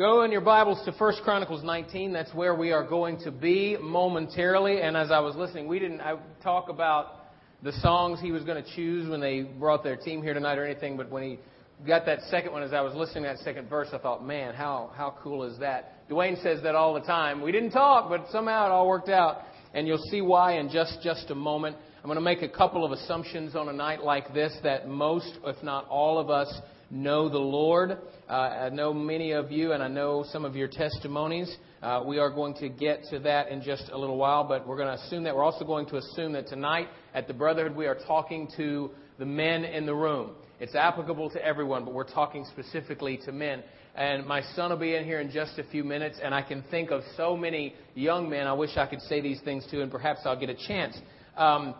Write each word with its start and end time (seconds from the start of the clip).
Go 0.00 0.22
in 0.22 0.32
your 0.32 0.40
Bibles 0.40 0.82
to 0.86 0.92
1 0.92 1.12
Chronicles 1.24 1.62
19. 1.62 2.14
That's 2.14 2.32
where 2.32 2.54
we 2.54 2.72
are 2.72 2.82
going 2.82 3.18
to 3.18 3.30
be 3.30 3.76
momentarily. 3.78 4.80
And 4.80 4.96
as 4.96 5.10
I 5.10 5.20
was 5.20 5.36
listening, 5.36 5.68
we 5.68 5.78
didn't 5.78 6.00
I 6.00 6.16
talk 6.42 6.70
about 6.70 7.26
the 7.62 7.72
songs 7.82 8.18
he 8.18 8.32
was 8.32 8.42
going 8.44 8.64
to 8.64 8.74
choose 8.74 9.10
when 9.10 9.20
they 9.20 9.42
brought 9.42 9.84
their 9.84 9.96
team 9.96 10.22
here 10.22 10.32
tonight 10.32 10.56
or 10.56 10.64
anything, 10.64 10.96
but 10.96 11.10
when 11.10 11.22
he 11.22 11.38
got 11.86 12.06
that 12.06 12.22
second 12.30 12.50
one, 12.50 12.62
as 12.62 12.72
I 12.72 12.80
was 12.80 12.94
listening 12.94 13.24
to 13.24 13.28
that 13.28 13.40
second 13.40 13.68
verse, 13.68 13.88
I 13.92 13.98
thought, 13.98 14.26
man, 14.26 14.54
how, 14.54 14.90
how 14.94 15.18
cool 15.22 15.44
is 15.44 15.58
that? 15.58 16.08
Dwayne 16.08 16.42
says 16.42 16.62
that 16.62 16.74
all 16.74 16.94
the 16.94 17.02
time. 17.02 17.42
We 17.42 17.52
didn't 17.52 17.72
talk, 17.72 18.08
but 18.08 18.24
somehow 18.30 18.68
it 18.68 18.70
all 18.70 18.88
worked 18.88 19.10
out. 19.10 19.42
And 19.74 19.86
you'll 19.86 19.98
see 20.10 20.22
why 20.22 20.60
in 20.60 20.70
just, 20.70 21.02
just 21.02 21.30
a 21.30 21.34
moment. 21.34 21.76
I'm 21.98 22.06
going 22.06 22.14
to 22.14 22.22
make 22.22 22.40
a 22.40 22.48
couple 22.48 22.86
of 22.86 22.92
assumptions 22.92 23.54
on 23.54 23.68
a 23.68 23.72
night 23.74 24.02
like 24.02 24.32
this 24.32 24.56
that 24.62 24.88
most, 24.88 25.30
if 25.44 25.62
not 25.62 25.86
all 25.90 26.18
of 26.18 26.30
us, 26.30 26.50
know 26.90 27.28
the 27.28 27.38
Lord. 27.38 27.98
Uh, 28.28 28.32
I 28.32 28.68
know 28.70 28.92
many 28.92 29.32
of 29.32 29.52
you, 29.52 29.72
and 29.72 29.82
I 29.82 29.88
know 29.88 30.24
some 30.30 30.44
of 30.44 30.56
your 30.56 30.68
testimonies. 30.68 31.56
Uh, 31.82 32.02
we 32.04 32.18
are 32.18 32.30
going 32.30 32.54
to 32.54 32.68
get 32.68 33.04
to 33.10 33.20
that 33.20 33.48
in 33.48 33.62
just 33.62 33.90
a 33.92 33.98
little 33.98 34.16
while, 34.16 34.44
but 34.44 34.66
we're 34.66 34.76
going 34.76 34.96
to 34.96 35.02
assume 35.04 35.24
that. 35.24 35.34
We're 35.34 35.44
also 35.44 35.64
going 35.64 35.86
to 35.86 35.96
assume 35.96 36.32
that 36.32 36.48
tonight 36.48 36.88
at 37.14 37.28
the 37.28 37.34
Brotherhood 37.34 37.76
we 37.76 37.86
are 37.86 37.98
talking 38.06 38.48
to 38.56 38.90
the 39.18 39.24
men 39.24 39.64
in 39.64 39.86
the 39.86 39.94
room. 39.94 40.32
It's 40.58 40.74
applicable 40.74 41.30
to 41.30 41.44
everyone, 41.44 41.84
but 41.84 41.94
we're 41.94 42.04
talking 42.04 42.44
specifically 42.50 43.18
to 43.24 43.32
men. 43.32 43.62
And 43.94 44.26
my 44.26 44.42
son 44.54 44.70
will 44.70 44.76
be 44.76 44.94
in 44.94 45.04
here 45.04 45.20
in 45.20 45.30
just 45.30 45.58
a 45.58 45.64
few 45.64 45.84
minutes, 45.84 46.18
and 46.22 46.34
I 46.34 46.42
can 46.42 46.62
think 46.70 46.90
of 46.90 47.02
so 47.16 47.36
many 47.36 47.74
young 47.94 48.28
men 48.28 48.46
I 48.46 48.52
wish 48.52 48.76
I 48.76 48.86
could 48.86 49.00
say 49.02 49.20
these 49.20 49.40
things 49.42 49.66
to, 49.70 49.82
and 49.82 49.90
perhaps 49.90 50.20
I'll 50.24 50.38
get 50.38 50.50
a 50.50 50.66
chance. 50.68 50.98
Um, 51.36 51.74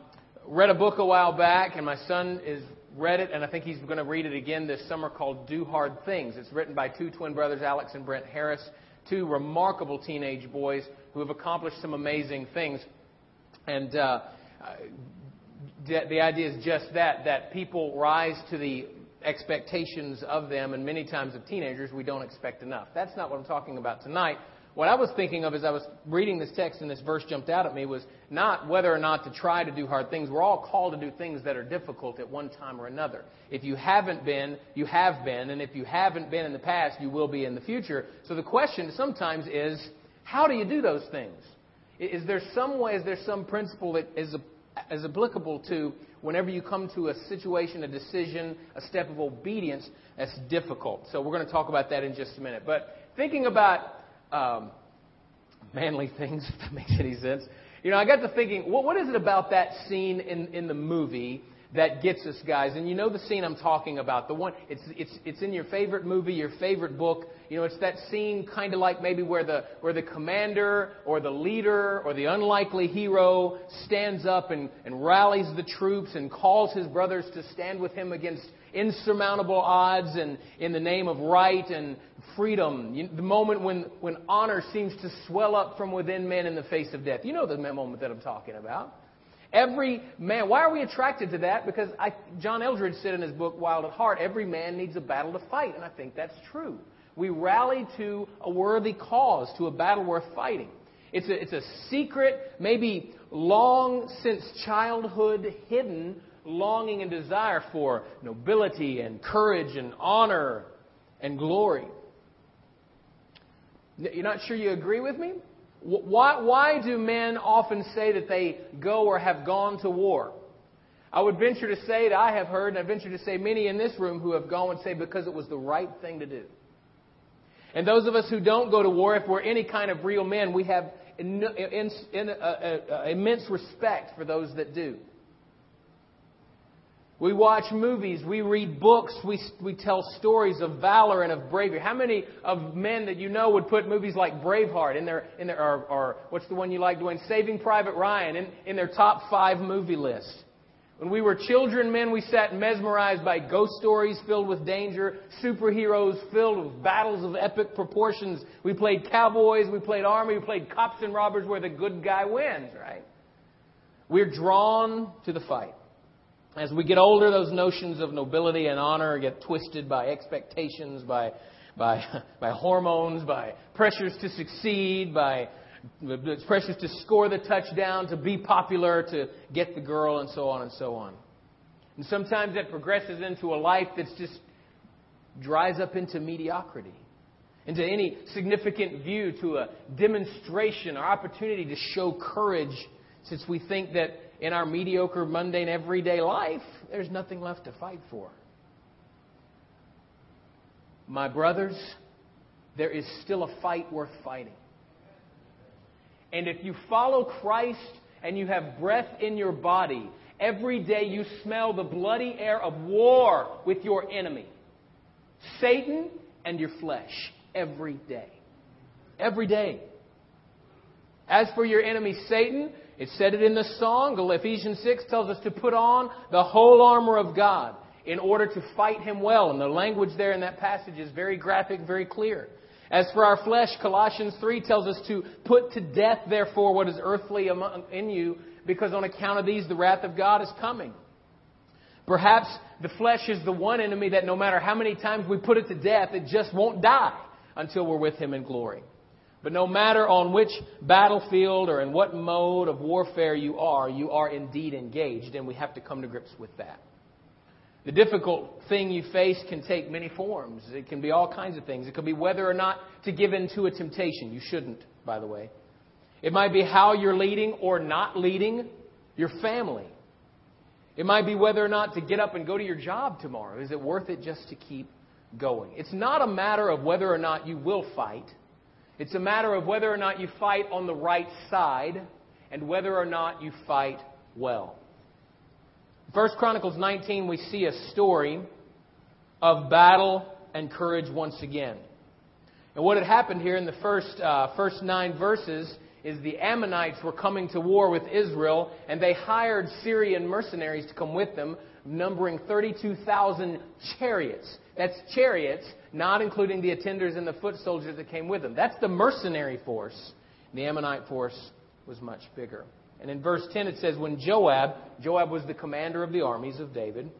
read 0.47 0.71
a 0.71 0.75
book 0.75 0.99
a 0.99 1.05
while 1.05 1.37
back, 1.37 1.73
and 1.77 1.85
my 1.85 1.97
son 2.09 2.41
is 2.45 2.63
read 2.97 3.21
it, 3.21 3.31
and 3.33 3.45
I 3.45 3.47
think 3.47 3.65
he's 3.65 3.79
going 3.79 3.99
to 3.99 4.05
read 4.05 4.27
it 4.27 4.35
again 4.35 4.67
this 4.67 4.87
summer 4.89 5.09
called 5.09 5.47
Do 5.47 5.65
Hard 5.65 6.05
Things. 6.05 6.35
It's 6.37 6.53
written 6.53 6.75
by 6.75 6.89
two 6.89 7.11
twin 7.11 7.35
brothers, 7.35 7.63
Alex 7.63 7.93
and 7.95 8.05
Brent 8.05 8.27
Harris, 8.27 8.63
two 9.09 9.27
remarkable 9.27 9.99
teenage 9.99 10.51
boys 10.53 10.83
who 11.15 11.21
have 11.21 11.31
accomplished 11.31 11.81
some 11.81 11.95
amazing 11.95 12.47
things. 12.55 12.81
And 13.67 13.95
uh, 13.95 14.21
the 15.87 16.21
idea 16.21 16.51
is 16.51 16.65
just 16.65 16.87
that, 16.95 17.25
that 17.25 17.53
people 17.53 17.97
rise 17.97 18.37
to 18.51 18.59
the 18.59 18.87
expectations 19.23 20.23
of 20.27 20.49
them, 20.49 20.73
and 20.73 20.85
many 20.85 21.05
times 21.05 21.35
of 21.35 21.47
teenagers, 21.47 21.93
we 21.93 22.03
don't 22.03 22.23
expect 22.23 22.63
enough. 22.63 22.89
That's 22.95 23.17
not 23.17 23.31
what 23.31 23.39
I'm 23.39 23.45
talking 23.45 23.79
about 23.79 24.03
tonight. 24.03 24.39
What 24.75 24.89
I 24.89 24.95
was 24.95 25.11
thinking 25.17 25.45
of 25.45 25.53
as 25.53 25.65
I 25.65 25.71
was 25.71 25.83
reading 26.07 26.39
this 26.39 26.51
text 26.55 26.81
and 26.81 26.89
this 26.89 27.01
verse 27.01 27.25
jumped 27.29 27.49
out 27.49 27.67
at 27.67 27.75
me 27.75 27.87
was 27.87 28.03
not 28.31 28.69
whether 28.69 28.93
or 28.93 28.99
not 28.99 29.25
to 29.25 29.31
try 29.31 29.65
to 29.65 29.71
do 29.71 29.87
hard 29.87 30.11
things. 30.11 30.31
We're 30.31 30.43
all 30.43 30.67
called 30.71 30.93
to 30.93 31.01
do 31.01 31.11
things 31.17 31.43
that 31.45 31.57
are 31.57 31.65
difficult 31.65 32.21
at 32.21 32.29
one 32.29 32.51
time 32.51 32.81
or 32.81 32.87
another. 32.87 33.25
If 33.51 33.65
you 33.65 33.75
haven't 33.75 34.25
been, 34.25 34.57
you 34.75 34.87
have 34.87 35.25
been, 35.25 35.51
and 35.51 35.61
if 35.61 35.75
you 35.75 35.85
haven't 35.85 36.31
been 36.31 36.47
in 36.47 36.53
the 36.53 36.59
past, 36.59 37.01
you 37.01 37.11
will 37.11 37.27
be 37.27 37.45
in 37.47 37.57
the 37.57 37.61
future. 37.61 38.07
So 38.29 38.37
the 38.37 38.45
question 38.45 38.93
sometimes 38.97 39.47
is, 39.49 39.89
how 40.23 40.47
do 40.47 40.55
you 40.55 40.65
do 40.65 40.81
those 40.81 41.03
things? 41.11 41.43
Is 41.99 42.25
there 42.27 42.41
some 42.55 42.79
way, 42.79 42.95
is 42.95 43.05
there 43.05 43.19
some 43.27 43.45
principle 43.45 43.93
that 43.95 44.07
is, 44.17 44.35
is 44.91 45.05
applicable 45.05 45.59
to 45.69 45.93
whenever 46.23 46.49
you 46.49 46.63
come 46.63 46.89
to 46.95 47.09
a 47.09 47.15
situation, 47.29 47.83
a 47.83 47.89
decision, 47.89 48.57
a 48.77 48.81
step 48.83 49.11
of 49.11 49.19
obedience 49.19 49.91
that's 50.17 50.39
difficult? 50.49 51.07
So 51.11 51.21
we're 51.21 51.35
going 51.35 51.45
to 51.45 51.53
talk 51.53 51.69
about 51.69 51.91
that 51.91 52.05
in 52.05 52.15
just 52.15 52.39
a 52.39 52.41
minute. 52.41 52.63
But 52.65 52.97
thinking 53.17 53.47
about 53.47 54.00
um, 54.33 54.71
manly 55.73 56.11
things, 56.19 56.49
if 56.55 56.61
that 56.61 56.73
makes 56.73 56.93
any 56.99 57.15
sense. 57.17 57.45
You 57.83 57.91
know, 57.91 57.97
I 57.97 58.05
got 58.05 58.17
to 58.17 58.29
thinking, 58.29 58.71
what, 58.71 58.85
what 58.85 58.97
is 58.97 59.09
it 59.09 59.15
about 59.15 59.51
that 59.51 59.69
scene 59.89 60.21
in, 60.21 60.49
in 60.55 60.69
the 60.69 60.75
movie 60.75 61.43
that 61.75 62.03
gets 62.03 62.27
us, 62.27 62.37
guys? 62.47 62.73
And 62.75 62.89
you 62.89 62.95
know 62.95 63.09
the 63.09 63.19
scene 63.21 63.45
I'm 63.45 63.57
talking 63.57 63.99
about. 63.99 64.27
The 64.27 64.35
one, 64.35 64.53
it's, 64.69 64.83
it's, 64.97 65.13
it's 65.25 65.43
in 65.43 65.53
your 65.53 65.65
favorite 65.65 66.05
movie, 66.05 66.33
your 66.33 66.51
favorite 66.59 66.99
book. 66.99 67.27
You 67.49 67.59
know, 67.59 67.65
it's 67.65 67.79
that 67.79 67.95
scene 68.11 68.47
kind 68.53 68.75
of 68.75 68.81
like 68.81 69.01
maybe 69.01 69.23
where 69.23 69.45
the, 69.45 69.65
where 69.81 69.93
the 69.93 70.03
commander 70.03 70.93
or 71.07 71.21
the 71.21 71.31
leader 71.31 72.03
or 72.03 72.13
the 72.13 72.25
unlikely 72.25 72.89
hero 72.89 73.59
stands 73.85 74.27
up 74.27 74.51
and, 74.51 74.69
and 74.85 75.05
rallies 75.05 75.47
the 75.57 75.63
troops 75.63 76.11
and 76.15 76.31
calls 76.31 76.75
his 76.75 76.87
brothers 76.89 77.25
to 77.35 77.43
stand 77.53 77.79
with 77.79 77.93
him 77.93 78.13
against 78.13 78.43
insurmountable 78.73 79.61
odds 79.61 80.17
and 80.17 80.39
in 80.59 80.73
the 80.73 80.81
name 80.81 81.09
of 81.09 81.19
right 81.19 81.69
and 81.71 81.97
freedom, 82.37 82.95
the 83.17 83.23
moment 83.23 83.61
when, 83.61 83.87
when 84.01 84.17
honor 84.29 84.63
seems 84.73 84.93
to 85.03 85.11
swell 85.27 85.57
up 85.57 85.77
from 85.77 85.93
within 85.93 86.29
men 86.29 86.47
in 86.47 86.55
the 86.55 86.63
face 86.65 86.93
of 86.95 87.05
death. 87.05 87.21
You 87.25 87.33
know 87.33 87.47
the 87.47 87.57
moment 87.57 88.01
that 88.01 88.11
I'm 88.11 88.21
talking 88.21 88.55
about. 88.55 88.95
Every 89.53 90.03
man, 90.19 90.49
why 90.49 90.61
are 90.61 90.73
we 90.73 90.83
attracted 90.83 91.31
to 91.31 91.39
that? 91.39 91.67
Because 91.67 91.89
I, 91.99 92.15
John 92.41 92.63
Eldredge 92.63 92.95
said 93.03 93.15
in 93.15 93.21
his 93.21 93.33
book, 93.33 93.61
Wild 93.61 93.85
at 93.85 93.91
Heart, 93.91 94.19
every 94.21 94.47
man 94.47 94.77
needs 94.77 94.97
a 94.97 95.01
battle 95.01 95.33
to 95.33 95.41
fight, 95.51 95.75
and 95.75 95.85
I 95.85 95.89
think 95.89 96.15
that's 96.15 96.35
true. 96.53 96.79
We 97.17 97.31
rally 97.31 97.87
to 97.97 98.29
a 98.43 98.51
worthy 98.51 98.93
cause, 98.93 99.49
to 99.59 99.67
a 99.67 99.71
battle 99.71 100.05
worth 100.05 100.25
fighting. 100.35 100.69
It's 101.13 101.29
a, 101.29 101.43
it's 101.43 101.53
a 101.53 101.63
secret, 101.89 102.53
maybe 102.61 103.13
long 103.33 104.09
since 104.23 104.43
childhood 104.65 105.55
hidden 105.69 106.21
longing 106.45 107.03
and 107.03 107.11
desire 107.11 107.63
for 107.73 108.05
nobility 108.23 109.01
and 109.01 109.23
courage 109.23 109.77
and 109.77 109.93
honor 109.99 110.65
and 111.21 111.39
glory. 111.39 111.87
You're 113.99 114.25
not 114.25 114.39
sure 114.47 114.57
you 114.57 114.71
agree 114.71 115.01
with 115.01 115.19
me? 115.19 115.35
Why, 115.83 116.41
why 116.41 116.83
do 116.83 116.99
men 116.99 117.39
often 117.39 117.85
say 117.95 118.13
that 118.13 118.29
they 118.29 118.59
go 118.79 119.07
or 119.07 119.19
have 119.19 119.47
gone 119.47 119.81
to 119.81 119.91
war? 119.91 120.33
I 121.13 121.23
would 121.23 121.39
venture 121.39 121.75
to 121.75 121.87
say 121.87 122.11
that 122.11 122.15
I 122.15 122.33
have 122.33 122.47
heard, 122.47 122.77
and 122.77 122.79
I 122.79 122.83
venture 122.83 123.11
to 123.11 123.19
say 123.25 123.37
many 123.37 123.67
in 123.67 123.79
this 123.79 123.93
room 123.99 124.21
who 124.21 124.33
have 124.33 124.49
gone 124.49 124.69
would 124.69 124.83
say 124.83 124.95
because 124.95 125.27
it 125.27 125.33
was 125.33 125.49
the 125.49 125.57
right 125.57 125.89
thing 126.01 126.21
to 126.21 126.27
do. 126.27 126.45
And 127.75 127.87
those 127.87 128.07
of 128.07 128.15
us 128.15 128.29
who 128.29 128.41
don't 128.41 128.71
go 128.71 128.83
to 128.83 128.91
war, 128.91 129.17
if 129.17 129.27
we're 129.27 129.41
any 129.41 129.65
kind 129.65 129.91
of 129.91 130.05
real 130.05 130.25
men, 130.25 130.53
we 130.53 130.65
have 130.65 130.93
in, 131.19 131.43
in, 131.43 131.91
in, 132.13 132.31
uh, 132.31 132.33
uh, 132.33 133.03
immense 133.05 133.43
respect 133.51 134.17
for 134.17 134.25
those 134.25 134.55
that 134.57 134.75
do. 134.75 134.97
We 137.21 137.35
watch 137.35 137.71
movies, 137.71 138.23
we 138.25 138.41
read 138.41 138.81
books, 138.81 139.15
we, 139.23 139.39
we 139.61 139.75
tell 139.75 140.03
stories 140.19 140.63
of 140.63 140.79
valor 140.81 141.23
and 141.23 141.31
of 141.31 141.51
bravery. 141.51 141.79
How 141.79 141.93
many 141.93 142.25
of 142.43 142.75
men 142.75 143.05
that 143.05 143.17
you 143.17 143.29
know 143.29 143.51
would 143.51 143.69
put 143.69 143.87
movies 143.87 144.15
like 144.15 144.43
Braveheart 144.43 144.97
in 144.97 145.05
their, 145.05 145.25
in 145.39 145.49
their 145.49 145.61
or, 145.61 145.85
or 145.85 146.17
what's 146.31 146.49
the 146.49 146.55
one 146.55 146.73
you 146.73 146.79
like 146.79 146.99
doing, 146.99 147.21
Saving 147.29 147.59
Private 147.59 147.95
Ryan, 147.95 148.37
in, 148.37 148.49
in 148.65 148.75
their 148.75 148.89
top 148.89 149.29
five 149.31 149.59
movie 149.59 149.97
list? 149.97 150.45
When 150.97 151.11
we 151.11 151.21
were 151.21 151.35
children, 151.35 151.93
men, 151.93 152.11
we 152.11 152.23
sat 152.23 152.55
mesmerized 152.55 153.23
by 153.23 153.39
ghost 153.39 153.73
stories 153.79 154.19
filled 154.27 154.49
with 154.49 154.65
danger, 154.65 155.17
superheroes 155.45 156.19
filled 156.33 156.65
with 156.65 156.83
battles 156.83 157.23
of 157.23 157.37
epic 157.37 157.75
proportions. 157.75 158.43
We 158.63 158.73
played 158.73 159.11
cowboys, 159.11 159.67
we 159.71 159.79
played 159.79 160.05
army, 160.05 160.39
we 160.39 160.45
played 160.45 160.71
cops 160.71 161.03
and 161.03 161.13
robbers 161.13 161.47
where 161.47 161.61
the 161.61 161.69
good 161.69 162.03
guy 162.03 162.25
wins, 162.25 162.71
right? 162.79 163.05
We're 164.09 164.31
drawn 164.31 165.13
to 165.27 165.35
the 165.35 165.41
fight. 165.41 165.75
As 166.57 166.73
we 166.73 166.83
get 166.83 166.99
older, 166.99 167.31
those 167.31 167.53
notions 167.53 168.01
of 168.01 168.13
nobility 168.13 168.67
and 168.67 168.79
honor 168.79 169.19
get 169.19 169.41
twisted 169.43 169.89
by 169.89 170.09
expectations, 170.09 171.03
by, 171.03 171.33
by, 171.77 172.05
by 172.41 172.51
hormones, 172.51 173.25
by 173.25 173.55
pressures 173.75 174.17
to 174.21 174.29
succeed, 174.31 175.15
by 175.15 175.49
pressures 176.47 176.77
to 176.81 176.89
score 177.03 177.29
the 177.29 177.39
touchdown, 177.39 178.09
to 178.09 178.17
be 178.17 178.37
popular, 178.37 179.05
to 179.05 179.29
get 179.53 179.77
the 179.77 179.81
girl, 179.81 180.19
and 180.19 180.29
so 180.31 180.49
on 180.49 180.63
and 180.63 180.73
so 180.73 180.97
on. 180.97 181.15
And 181.97 182.05
sometimes 182.07 182.55
that 182.55 182.71
progresses 182.71 183.23
into 183.23 183.55
a 183.55 183.57
life 183.57 183.89
that's 183.97 184.13
just 184.19 184.39
dries 185.41 185.79
up 185.79 185.95
into 185.95 186.19
mediocrity, 186.19 186.95
into 187.67 187.85
any 187.85 188.19
significant 188.35 189.05
view, 189.05 189.33
to 189.41 189.59
a 189.59 189.69
demonstration 189.97 190.97
or 190.97 191.05
opportunity 191.05 191.65
to 191.67 191.77
show 191.95 192.19
courage, 192.21 192.77
since 193.23 193.45
we 193.49 193.61
think 193.61 193.93
that 193.93 194.11
in 194.41 194.53
our 194.53 194.65
mediocre, 194.65 195.27
mundane, 195.27 195.69
everyday 195.69 196.21
life, 196.21 196.63
there's 196.91 197.11
nothing 197.11 197.41
left 197.41 197.65
to 197.65 197.73
fight 197.79 198.01
for. 198.11 198.31
My 201.07 201.29
brothers, 201.29 201.77
there 202.77 202.91
is 202.91 203.05
still 203.23 203.43
a 203.43 203.61
fight 203.61 203.93
worth 203.93 204.11
fighting. 204.25 204.55
And 206.33 206.47
if 206.47 206.65
you 206.65 206.75
follow 206.89 207.25
Christ 207.25 207.79
and 208.23 208.39
you 208.39 208.47
have 208.47 208.79
breath 208.79 209.09
in 209.21 209.37
your 209.37 209.53
body, 209.53 210.09
every 210.39 210.83
day 210.83 211.05
you 211.05 211.25
smell 211.43 211.73
the 211.73 211.83
bloody 211.83 212.37
air 212.39 212.61
of 212.63 212.81
war 212.83 213.59
with 213.67 213.85
your 213.85 214.11
enemy 214.11 214.47
Satan 215.61 216.11
and 216.45 216.61
your 216.61 216.71
flesh. 216.81 217.11
Every 217.55 217.95
day. 217.95 218.29
Every 219.19 219.47
day. 219.47 219.81
As 221.29 221.49
for 221.55 221.65
your 221.65 221.83
enemy 221.83 222.15
Satan, 222.29 222.71
it 223.01 223.09
said 223.17 223.33
it 223.33 223.43
in 223.43 223.55
the 223.55 223.65
song. 223.79 224.15
Ephesians 224.31 224.79
6 224.83 225.05
tells 225.09 225.31
us 225.31 225.43
to 225.43 225.51
put 225.51 225.73
on 225.73 226.11
the 226.31 226.45
whole 226.45 226.83
armor 226.83 227.17
of 227.17 227.35
God 227.35 227.75
in 228.05 228.19
order 228.19 228.47
to 228.47 228.63
fight 228.77 229.01
him 229.01 229.23
well. 229.23 229.51
And 229.51 229.59
the 229.59 229.69
language 229.69 230.11
there 230.19 230.33
in 230.33 230.41
that 230.41 230.59
passage 230.59 230.99
is 230.99 231.11
very 231.13 231.39
graphic, 231.39 231.81
very 231.87 232.05
clear. 232.05 232.51
As 232.91 233.07
for 233.15 233.25
our 233.25 233.43
flesh, 233.43 233.71
Colossians 233.81 234.35
3 234.39 234.61
tells 234.61 234.87
us 234.87 235.01
to 235.09 235.25
put 235.47 235.73
to 235.73 235.81
death, 235.81 236.19
therefore, 236.29 236.75
what 236.75 236.89
is 236.89 236.97
earthly 237.01 237.49
among, 237.49 237.85
in 237.91 238.11
you, 238.11 238.37
because 238.67 238.93
on 238.93 239.05
account 239.05 239.39
of 239.39 239.47
these, 239.47 239.67
the 239.67 239.75
wrath 239.75 240.05
of 240.05 240.15
God 240.15 240.43
is 240.43 240.51
coming. 240.61 240.93
Perhaps 242.07 242.49
the 242.83 242.91
flesh 242.99 243.29
is 243.29 243.43
the 243.47 243.53
one 243.53 243.81
enemy 243.81 244.11
that 244.11 244.27
no 244.27 244.37
matter 244.37 244.61
how 244.61 244.75
many 244.75 244.95
times 244.95 245.27
we 245.27 245.39
put 245.39 245.57
it 245.57 245.69
to 245.69 245.75
death, 245.75 246.11
it 246.13 246.27
just 246.27 246.53
won't 246.55 246.83
die. 246.83 247.19
until 247.57 247.87
we're 247.87 247.99
with 247.99 248.15
him 248.17 248.35
in 248.35 248.43
glory. 248.43 248.83
But 249.43 249.53
no 249.53 249.67
matter 249.67 250.07
on 250.07 250.33
which 250.33 250.51
battlefield 250.83 251.71
or 251.71 251.81
in 251.81 251.93
what 251.93 252.15
mode 252.15 252.69
of 252.69 252.81
warfare 252.81 253.35
you 253.35 253.59
are, 253.59 253.89
you 253.89 254.11
are 254.11 254.29
indeed 254.29 254.75
engaged, 254.75 255.35
and 255.35 255.47
we 255.47 255.55
have 255.55 255.75
to 255.75 255.81
come 255.81 256.03
to 256.03 256.09
grips 256.09 256.31
with 256.39 256.55
that. 256.59 256.81
The 257.87 257.93
difficult 257.93 258.61
thing 258.69 258.91
you 258.91 259.03
face 259.11 259.43
can 259.49 259.67
take 259.67 259.91
many 259.91 260.11
forms. 260.11 260.63
It 260.71 260.89
can 260.89 261.01
be 261.01 261.11
all 261.11 261.33
kinds 261.33 261.57
of 261.57 261.65
things. 261.65 261.87
It 261.87 261.95
could 261.95 262.05
be 262.05 262.13
whether 262.13 262.49
or 262.49 262.53
not 262.53 262.79
to 263.05 263.13
give 263.13 263.33
in 263.33 263.49
to 263.55 263.67
a 263.67 263.71
temptation. 263.71 264.33
You 264.33 264.41
shouldn't, 264.43 264.81
by 265.07 265.19
the 265.19 265.27
way. 265.27 265.49
It 266.21 266.35
might 266.35 266.53
be 266.53 266.63
how 266.63 266.93
you're 266.93 267.17
leading 267.17 267.53
or 267.55 267.79
not 267.79 268.19
leading 268.19 268.69
your 269.17 269.31
family. 269.41 269.87
It 270.97 271.07
might 271.07 271.25
be 271.25 271.35
whether 271.35 271.65
or 271.65 271.69
not 271.69 271.95
to 271.95 272.03
get 272.03 272.21
up 272.21 272.35
and 272.35 272.47
go 272.47 272.59
to 272.59 272.65
your 272.65 272.75
job 272.75 273.21
tomorrow. 273.21 273.59
Is 273.59 273.71
it 273.71 273.81
worth 273.81 274.11
it 274.11 274.21
just 274.21 274.49
to 274.51 274.55
keep 274.55 274.91
going? 275.39 275.71
It's 275.77 275.93
not 275.95 276.21
a 276.21 276.27
matter 276.27 276.69
of 276.69 276.83
whether 276.83 277.11
or 277.11 277.17
not 277.17 277.47
you 277.47 277.57
will 277.57 277.87
fight. 277.97 278.27
It's 279.01 279.15
a 279.15 279.19
matter 279.19 279.55
of 279.55 279.65
whether 279.65 279.91
or 279.91 279.97
not 279.97 280.21
you 280.21 280.29
fight 280.39 280.67
on 280.71 280.87
the 280.87 280.95
right 280.95 281.27
side 281.49 282.03
and 282.51 282.69
whether 282.69 282.95
or 282.95 283.07
not 283.07 283.43
you 283.43 283.51
fight 283.67 283.99
well. 284.37 284.77
First 286.13 286.37
Chronicles 286.37 286.77
19, 286.77 287.27
we 287.27 287.39
see 287.39 287.65
a 287.65 287.73
story 287.93 288.41
of 289.41 289.71
battle 289.71 290.31
and 290.53 290.71
courage 290.71 291.11
once 291.11 291.35
again. 291.41 291.79
And 292.75 292.85
what 292.85 292.99
had 292.99 293.07
happened 293.07 293.41
here 293.41 293.57
in 293.57 293.65
the 293.65 293.75
first, 293.81 294.21
uh, 294.21 294.55
first 294.55 294.83
nine 294.83 295.17
verses 295.19 295.75
is 296.05 296.21
the 296.23 296.39
Ammonites 296.39 297.03
were 297.03 297.13
coming 297.13 297.49
to 297.51 297.61
war 297.61 297.91
with 297.91 298.03
Israel, 298.11 298.73
and 298.89 299.01
they 299.01 299.13
hired 299.13 299.69
Syrian 299.83 300.27
mercenaries 300.27 300.87
to 300.87 300.95
come 300.95 301.15
with 301.15 301.35
them, 301.37 301.57
numbering 301.85 302.39
32,000 302.47 303.61
chariots. 303.99 304.59
That's 304.77 304.95
chariots, 305.15 305.65
not 305.93 306.23
including 306.23 306.63
the 306.63 306.75
attenders 306.75 307.17
and 307.17 307.27
the 307.27 307.35
foot 307.35 307.57
soldiers 307.65 307.97
that 307.97 308.11
came 308.11 308.29
with 308.29 308.43
them. 308.43 308.55
That's 308.55 308.79
the 308.81 308.89
mercenary 308.89 309.61
force. 309.65 310.13
The 310.55 310.65
Ammonite 310.65 311.07
force 311.09 311.51
was 311.87 312.01
much 312.01 312.21
bigger. 312.37 312.65
And 313.01 313.11
in 313.11 313.23
verse 313.23 313.47
10 313.53 313.67
it 313.67 313.79
says, 313.79 313.97
When 313.97 314.19
Joab, 314.19 314.75
Joab 315.03 315.31
was 315.31 315.45
the 315.47 315.55
commander 315.55 316.03
of 316.03 316.13
the 316.13 316.23
armies 316.23 316.61
of 316.61 316.75
David, 316.75 317.11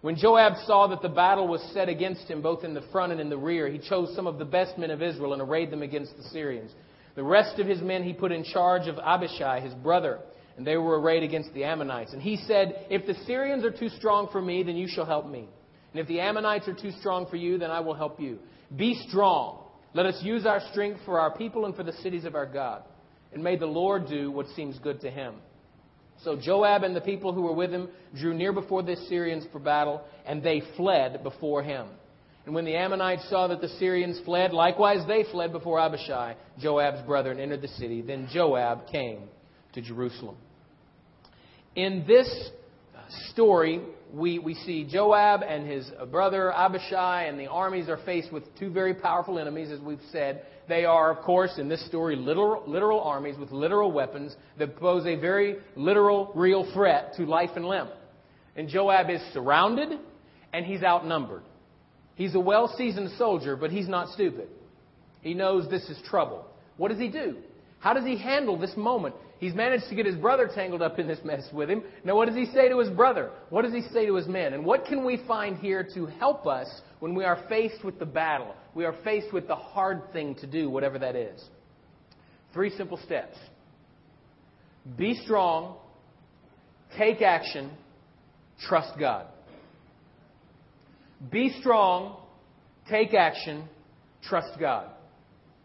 when 0.00 0.16
Joab 0.16 0.52
saw 0.64 0.86
that 0.88 1.02
the 1.02 1.08
battle 1.08 1.48
was 1.48 1.60
set 1.74 1.88
against 1.88 2.28
him 2.28 2.40
both 2.40 2.62
in 2.62 2.72
the 2.72 2.84
front 2.92 3.10
and 3.10 3.20
in 3.20 3.28
the 3.28 3.36
rear, 3.36 3.68
he 3.68 3.78
chose 3.78 4.14
some 4.14 4.28
of 4.28 4.38
the 4.38 4.44
best 4.44 4.78
men 4.78 4.90
of 4.90 5.02
Israel 5.02 5.32
and 5.32 5.42
arrayed 5.42 5.70
them 5.70 5.82
against 5.82 6.16
the 6.16 6.22
Syrians. 6.24 6.72
The 7.18 7.24
rest 7.24 7.58
of 7.58 7.66
his 7.66 7.82
men 7.82 8.04
he 8.04 8.12
put 8.12 8.30
in 8.30 8.44
charge 8.44 8.86
of 8.86 8.96
Abishai, 8.96 9.58
his 9.58 9.74
brother, 9.74 10.20
and 10.56 10.64
they 10.64 10.76
were 10.76 11.00
arrayed 11.00 11.24
against 11.24 11.52
the 11.52 11.64
Ammonites. 11.64 12.12
And 12.12 12.22
he 12.22 12.36
said, 12.36 12.86
If 12.90 13.08
the 13.08 13.14
Syrians 13.26 13.64
are 13.64 13.72
too 13.72 13.88
strong 13.88 14.28
for 14.30 14.40
me, 14.40 14.62
then 14.62 14.76
you 14.76 14.86
shall 14.86 15.04
help 15.04 15.28
me. 15.28 15.48
And 15.90 16.00
if 16.00 16.06
the 16.06 16.20
Ammonites 16.20 16.68
are 16.68 16.74
too 16.74 16.92
strong 16.92 17.26
for 17.26 17.34
you, 17.34 17.58
then 17.58 17.72
I 17.72 17.80
will 17.80 17.94
help 17.94 18.20
you. 18.20 18.38
Be 18.76 18.94
strong. 19.08 19.64
Let 19.94 20.06
us 20.06 20.22
use 20.22 20.46
our 20.46 20.60
strength 20.70 21.00
for 21.04 21.18
our 21.18 21.36
people 21.36 21.66
and 21.66 21.74
for 21.74 21.82
the 21.82 21.92
cities 21.94 22.24
of 22.24 22.36
our 22.36 22.46
God. 22.46 22.84
And 23.32 23.42
may 23.42 23.56
the 23.56 23.66
Lord 23.66 24.06
do 24.06 24.30
what 24.30 24.46
seems 24.54 24.78
good 24.78 25.00
to 25.00 25.10
him. 25.10 25.34
So 26.22 26.36
Joab 26.36 26.84
and 26.84 26.94
the 26.94 27.00
people 27.00 27.32
who 27.32 27.42
were 27.42 27.52
with 27.52 27.72
him 27.72 27.88
drew 28.14 28.32
near 28.32 28.52
before 28.52 28.84
the 28.84 28.94
Syrians 29.08 29.44
for 29.50 29.58
battle, 29.58 30.04
and 30.24 30.40
they 30.40 30.62
fled 30.76 31.24
before 31.24 31.64
him. 31.64 31.88
And 32.48 32.54
when 32.54 32.64
the 32.64 32.76
Ammonites 32.76 33.28
saw 33.28 33.48
that 33.48 33.60
the 33.60 33.68
Syrians 33.78 34.18
fled, 34.24 34.54
likewise 34.54 35.06
they 35.06 35.24
fled 35.30 35.52
before 35.52 35.78
Abishai, 35.78 36.34
Joab's 36.58 37.06
brother, 37.06 37.30
and 37.30 37.38
entered 37.38 37.60
the 37.60 37.68
city. 37.68 38.00
Then 38.00 38.26
Joab 38.32 38.86
came 38.90 39.24
to 39.74 39.82
Jerusalem. 39.82 40.34
In 41.76 42.06
this 42.06 42.48
story, 43.32 43.82
we, 44.14 44.38
we 44.38 44.54
see 44.54 44.88
Joab 44.90 45.42
and 45.46 45.66
his 45.66 45.90
brother 46.10 46.50
Abishai, 46.50 47.24
and 47.24 47.38
the 47.38 47.48
armies 47.48 47.90
are 47.90 47.98
faced 48.06 48.32
with 48.32 48.44
two 48.58 48.70
very 48.70 48.94
powerful 48.94 49.38
enemies, 49.38 49.70
as 49.70 49.80
we've 49.80 50.00
said. 50.10 50.40
They 50.70 50.86
are, 50.86 51.10
of 51.10 51.22
course, 51.24 51.58
in 51.58 51.68
this 51.68 51.84
story, 51.84 52.16
literal, 52.16 52.62
literal 52.66 53.02
armies 53.02 53.36
with 53.36 53.50
literal 53.50 53.92
weapons 53.92 54.34
that 54.56 54.74
pose 54.78 55.04
a 55.04 55.16
very 55.16 55.56
literal, 55.76 56.32
real 56.34 56.66
threat 56.72 57.12
to 57.18 57.26
life 57.26 57.50
and 57.56 57.66
limb. 57.66 57.88
And 58.56 58.70
Joab 58.70 59.10
is 59.10 59.20
surrounded, 59.34 59.98
and 60.54 60.64
he's 60.64 60.82
outnumbered. 60.82 61.42
He's 62.18 62.34
a 62.34 62.40
well 62.40 62.74
seasoned 62.76 63.12
soldier, 63.16 63.54
but 63.54 63.70
he's 63.70 63.88
not 63.88 64.08
stupid. 64.08 64.48
He 65.20 65.34
knows 65.34 65.70
this 65.70 65.88
is 65.88 65.96
trouble. 66.04 66.44
What 66.76 66.88
does 66.88 66.98
he 66.98 67.06
do? 67.08 67.36
How 67.78 67.94
does 67.94 68.04
he 68.04 68.18
handle 68.18 68.58
this 68.58 68.76
moment? 68.76 69.14
He's 69.38 69.54
managed 69.54 69.84
to 69.88 69.94
get 69.94 70.04
his 70.04 70.16
brother 70.16 70.50
tangled 70.52 70.82
up 70.82 70.98
in 70.98 71.06
this 71.06 71.20
mess 71.24 71.48
with 71.52 71.70
him. 71.70 71.84
Now, 72.02 72.16
what 72.16 72.26
does 72.26 72.34
he 72.34 72.46
say 72.46 72.68
to 72.68 72.80
his 72.80 72.90
brother? 72.90 73.30
What 73.50 73.62
does 73.62 73.72
he 73.72 73.82
say 73.92 74.04
to 74.06 74.16
his 74.16 74.26
men? 74.26 74.52
And 74.52 74.64
what 74.64 74.84
can 74.84 75.04
we 75.04 75.22
find 75.28 75.58
here 75.58 75.88
to 75.94 76.06
help 76.06 76.44
us 76.44 76.66
when 76.98 77.14
we 77.14 77.22
are 77.22 77.44
faced 77.48 77.84
with 77.84 78.00
the 78.00 78.04
battle? 78.04 78.52
We 78.74 78.84
are 78.84 78.96
faced 79.04 79.32
with 79.32 79.46
the 79.46 79.54
hard 79.54 80.12
thing 80.12 80.34
to 80.40 80.46
do, 80.48 80.68
whatever 80.68 80.98
that 80.98 81.14
is. 81.14 81.40
Three 82.52 82.70
simple 82.70 82.98
steps 83.04 83.36
be 84.96 85.14
strong, 85.22 85.76
take 86.96 87.22
action, 87.22 87.70
trust 88.66 88.98
God. 88.98 89.26
Be 91.30 91.54
strong, 91.60 92.16
take 92.88 93.12
action, 93.14 93.68
trust 94.22 94.58
God. 94.58 94.88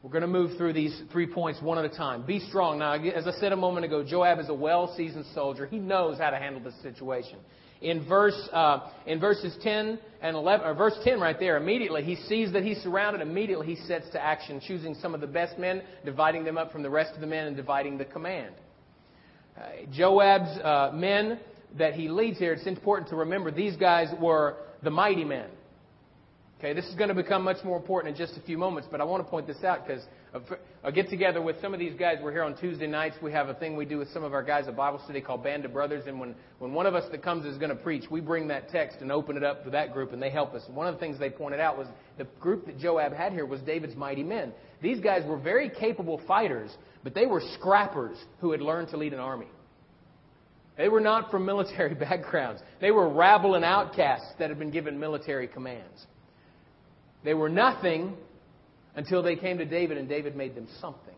We're 0.02 0.10
going 0.10 0.24
to 0.24 0.28
move 0.28 0.58
through 0.58 0.74
these 0.74 1.00
three 1.14 1.28
points 1.28 1.62
one 1.62 1.78
at 1.78 1.86
a 1.86 1.96
time. 1.96 2.26
Be 2.26 2.40
strong. 2.40 2.80
Now, 2.80 2.94
as 2.94 3.26
I 3.26 3.32
said 3.40 3.54
a 3.54 3.56
moment 3.56 3.86
ago, 3.86 4.04
Joab 4.04 4.40
is 4.40 4.50
a 4.50 4.54
well 4.54 4.94
seasoned 4.98 5.26
soldier. 5.34 5.66
He 5.66 5.80
knows 5.80 6.18
how 6.18 6.30
to 6.32 6.38
handle 6.38 6.62
this 6.62 6.74
situation. 6.82 7.38
In, 7.82 8.06
verse, 8.08 8.50
uh, 8.52 8.90
in 9.06 9.20
verses 9.20 9.56
10 9.62 10.00
and 10.22 10.36
11, 10.36 10.66
or 10.66 10.74
verse 10.74 10.98
10 11.04 11.20
right 11.20 11.38
there, 11.40 11.58
immediately 11.58 12.04
he 12.04 12.16
sees 12.16 12.52
that 12.54 12.64
he's 12.64 12.80
surrounded. 12.80 13.22
Immediately 13.22 13.68
he 13.68 13.76
sets 13.88 14.10
to 14.12 14.22
action, 14.22 14.60
choosing 14.66 14.96
some 14.96 15.14
of 15.14 15.22
the 15.22 15.28
best 15.28 15.58
men, 15.58 15.82
dividing 16.04 16.44
them 16.44 16.58
up 16.58 16.72
from 16.72 16.82
the 16.82 16.90
rest 16.90 17.14
of 17.14 17.22
the 17.22 17.28
men, 17.28 17.48
and 17.48 17.56
dividing 17.56 17.98
the 17.98 18.06
command. 18.06 18.56
Uh, 19.58 19.86
Joab's 19.92 20.60
uh, 20.64 20.92
men 20.94 21.40
that 21.78 21.94
he 21.94 22.10
leads 22.10 22.40
here, 22.40 22.54
it's 22.54 22.68
important 22.68 23.10
to 23.10 23.16
remember 23.16 23.52
these 23.52 23.76
guys 23.78 24.08
were 24.20 24.58
the 24.84 24.92
mighty 24.92 25.24
men. 25.24 25.50
Okay, 26.60 26.72
this 26.72 26.86
is 26.86 26.96
going 26.96 27.10
to 27.10 27.14
become 27.14 27.44
much 27.44 27.58
more 27.66 27.76
important 27.76 28.16
in 28.16 28.26
just 28.26 28.38
a 28.38 28.46
few 28.46 28.58
moments, 28.58 28.88
but 28.90 29.02
I 29.02 29.04
want 29.04 29.22
to 29.22 29.30
point 29.30 29.48
this 29.48 29.62
out 29.66 29.86
because 29.86 30.02
I 30.82 30.92
get 30.92 31.10
together 31.10 31.42
with 31.42 31.60
some 31.62 31.74
of 31.74 31.80
these 31.80 31.94
guys. 31.94 32.20
We're 32.24 32.32
here 32.32 32.44
on 32.44 32.56
Tuesday 32.56 32.88
nights. 32.88 33.18
We 33.22 33.34
have 33.34 33.50
a 33.50 33.54
thing 33.54 33.76
we 33.76 33.84
do 33.84 33.98
with 33.98 34.10
some 34.12 34.24
of 34.24 34.34
our 34.34 34.42
guys 34.42 34.70
at 34.70 34.76
Bible 34.78 35.02
study 35.04 35.20
called 35.20 35.44
Band 35.44 35.66
of 35.66 35.74
Brothers. 35.74 36.06
And 36.08 36.22
when, 36.22 36.36
when 36.60 36.72
one 36.72 36.86
of 36.86 36.96
us 36.96 37.04
that 37.12 37.22
comes 37.22 37.46
is 37.46 37.58
going 37.58 37.70
to 37.70 37.76
preach, 37.76 38.06
we 38.10 38.22
bring 38.22 38.48
that 38.48 38.70
text 38.70 39.00
and 39.02 39.12
open 39.12 39.36
it 39.36 39.44
up 39.44 39.66
to 39.66 39.72
that 39.72 39.92
group, 39.92 40.14
and 40.14 40.22
they 40.22 40.30
help 40.30 40.54
us. 40.54 40.64
And 40.68 40.76
one 40.76 40.88
of 40.88 40.94
the 40.94 41.02
things 41.02 41.20
they 41.20 41.30
pointed 41.30 41.60
out 41.60 41.78
was 41.78 41.88
the 42.18 42.28
group 42.40 42.66
that 42.68 42.80
Joab 42.80 43.14
had 43.14 43.34
here 43.34 43.46
was 43.46 43.60
David's 43.62 43.98
mighty 43.98 44.24
men. 44.24 44.54
These 44.82 45.02
guys 45.02 45.28
were 45.28 45.38
very 45.38 45.70
capable 45.70 46.22
fighters, 46.26 46.72
but 47.04 47.14
they 47.14 47.26
were 47.26 47.42
scrappers 47.56 48.18
who 48.40 48.52
had 48.54 48.62
learned 48.62 48.88
to 48.92 48.98
lead 48.98 49.12
an 49.12 49.20
army. 49.20 49.48
They 50.78 50.90
were 50.90 51.02
not 51.02 51.30
from 51.30 51.46
military 51.46 51.94
backgrounds. 51.96 52.62
They 52.82 52.92
were 52.92 53.10
rabble 53.10 53.56
and 53.56 53.66
outcasts 53.66 54.34
that 54.40 54.50
had 54.50 54.60
been 54.60 54.72
given 54.72 55.00
military 55.00 55.48
commands. 55.48 56.06
They 57.24 57.34
were 57.34 57.50
nothing 57.50 58.16
until 58.96 59.24
they 59.24 59.36
came 59.36 59.58
to 59.58 59.66
David 59.66 59.98
and 59.98 60.08
David 60.08 60.36
made 60.36 60.56
them 60.56 60.68
something. 60.82 61.16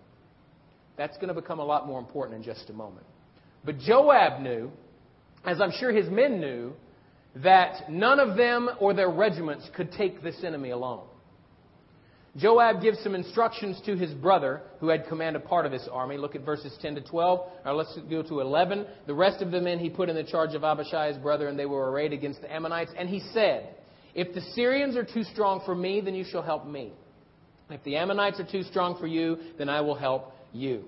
That's 0.98 1.16
going 1.18 1.28
to 1.28 1.34
become 1.34 1.60
a 1.60 1.66
lot 1.66 1.88
more 1.88 2.00
important 2.00 2.38
in 2.38 2.44
just 2.44 2.70
a 2.70 2.74
moment. 2.74 3.06
But 3.66 3.80
Joab 3.80 4.42
knew, 4.42 4.72
as 5.44 5.60
I'm 5.60 5.72
sure 5.80 5.92
his 5.92 6.10
men 6.10 6.40
knew, 6.40 6.74
that 7.38 7.90
none 7.92 8.20
of 8.20 8.38
them 8.38 8.70
or 8.80 8.94
their 8.94 9.10
regiments 9.10 9.70
could 9.76 9.92
take 9.92 10.24
this 10.24 10.38
enemy 10.44 10.70
alone. 10.70 11.06
Joab 12.38 12.82
gives 12.82 13.00
some 13.00 13.16
instructions 13.16 13.80
to 13.86 13.96
his 13.96 14.14
brother, 14.14 14.62
who 14.80 14.90
had 14.90 15.08
command 15.08 15.38
of 15.38 15.46
part 15.46 15.66
of 15.66 15.72
this 15.72 15.88
army. 15.90 16.18
Look 16.18 16.36
at 16.36 16.42
verses 16.42 16.78
10 16.82 16.96
to 16.96 17.02
12. 17.02 17.50
Or 17.66 17.74
let's 17.74 17.98
go 18.10 18.24
to 18.24 18.42
11. 18.42 18.86
The 19.08 19.14
rest 19.14 19.42
of 19.42 19.52
the 19.52 19.62
men 19.62 19.80
he 19.80 19.90
put 19.90 20.10
in 20.10 20.16
the 20.16 20.24
charge 20.24 20.54
of 20.54 20.64
Abishai, 20.64 21.08
his 21.08 21.18
brother, 21.18 21.48
and 21.48 21.58
they 21.58 21.66
were 21.66 21.90
arrayed 21.90 22.12
against 22.12 22.42
the 22.42 22.54
Ammonites. 22.54 22.92
And 22.98 23.08
he 23.08 23.22
said, 23.32 23.76
If 24.14 24.34
the 24.34 24.42
Syrians 24.54 24.98
are 24.98 25.06
too 25.06 25.24
strong 25.24 25.62
for 25.66 25.74
me, 25.74 26.02
then 26.02 26.14
you 26.14 26.26
shall 26.30 26.42
help 26.42 26.68
me. 26.68 26.92
If 27.70 27.84
the 27.86 27.96
Ammonites 27.96 28.40
are 28.40 28.52
too 28.52 28.64
strong 28.64 29.00
for 29.00 29.08
you, 29.08 29.38
then 29.58 29.70
I 29.70 29.80
will 29.80 29.96
help 29.96 30.34
you. 30.52 30.84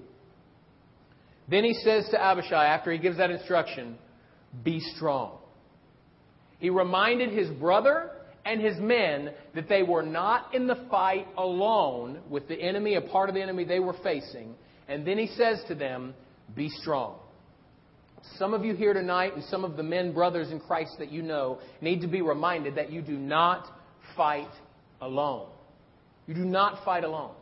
Then 1.50 1.63
he 1.63 1.74
says 1.74 2.10
to 2.12 2.22
Abishai, 2.22 2.66
after 2.66 2.92
he 2.92 2.98
gives 2.98 3.18
that 3.18 3.32
instruction, 3.32 3.98
Be 4.66 4.82
strong. 4.82 5.38
He 6.60 6.70
reminded 6.70 7.32
his 7.32 7.50
brother 7.50 8.12
and 8.48 8.62
his 8.62 8.77
men 8.80 9.32
that 9.56 9.68
they 9.68 9.84
were 9.84 10.04
not 10.04 10.56
in 10.56 10.68
the 10.68 10.88
fight 10.89 11.27
alone 11.38 12.20
with 12.30 12.48
the 12.48 12.56
enemy, 12.56 12.96
a 12.96 13.01
part 13.01 13.27
of 13.27 13.36
the 13.36 13.42
enemy 13.42 13.66
they 13.66 13.80
were 13.80 13.96
facing. 14.04 14.56
And 14.88 15.06
then 15.06 15.18
he 15.18 15.27
says 15.27 15.62
to 15.68 15.75
them, 15.75 16.13
Be 16.56 16.70
strong. 16.70 17.20
Some 18.38 18.54
of 18.54 18.63
you 18.63 18.74
here 18.74 18.94
tonight, 18.94 19.36
and 19.36 19.44
some 19.46 19.66
of 19.66 19.75
the 19.75 19.84
men, 19.84 20.13
brothers 20.13 20.50
in 20.50 20.60
Christ 20.60 20.96
that 21.00 21.12
you 21.12 21.22
know, 21.22 21.60
need 21.82 22.01
to 22.01 22.08
be 22.08 22.22
reminded 22.22 22.75
that 22.75 22.92
you 22.92 23.01
do 23.01 23.18
not 23.18 23.66
fight 24.16 24.50
alone. 25.01 25.50
You 26.25 26.34
do 26.34 26.46
not 26.46 26.84
fight 26.86 27.04
alone. 27.04 27.34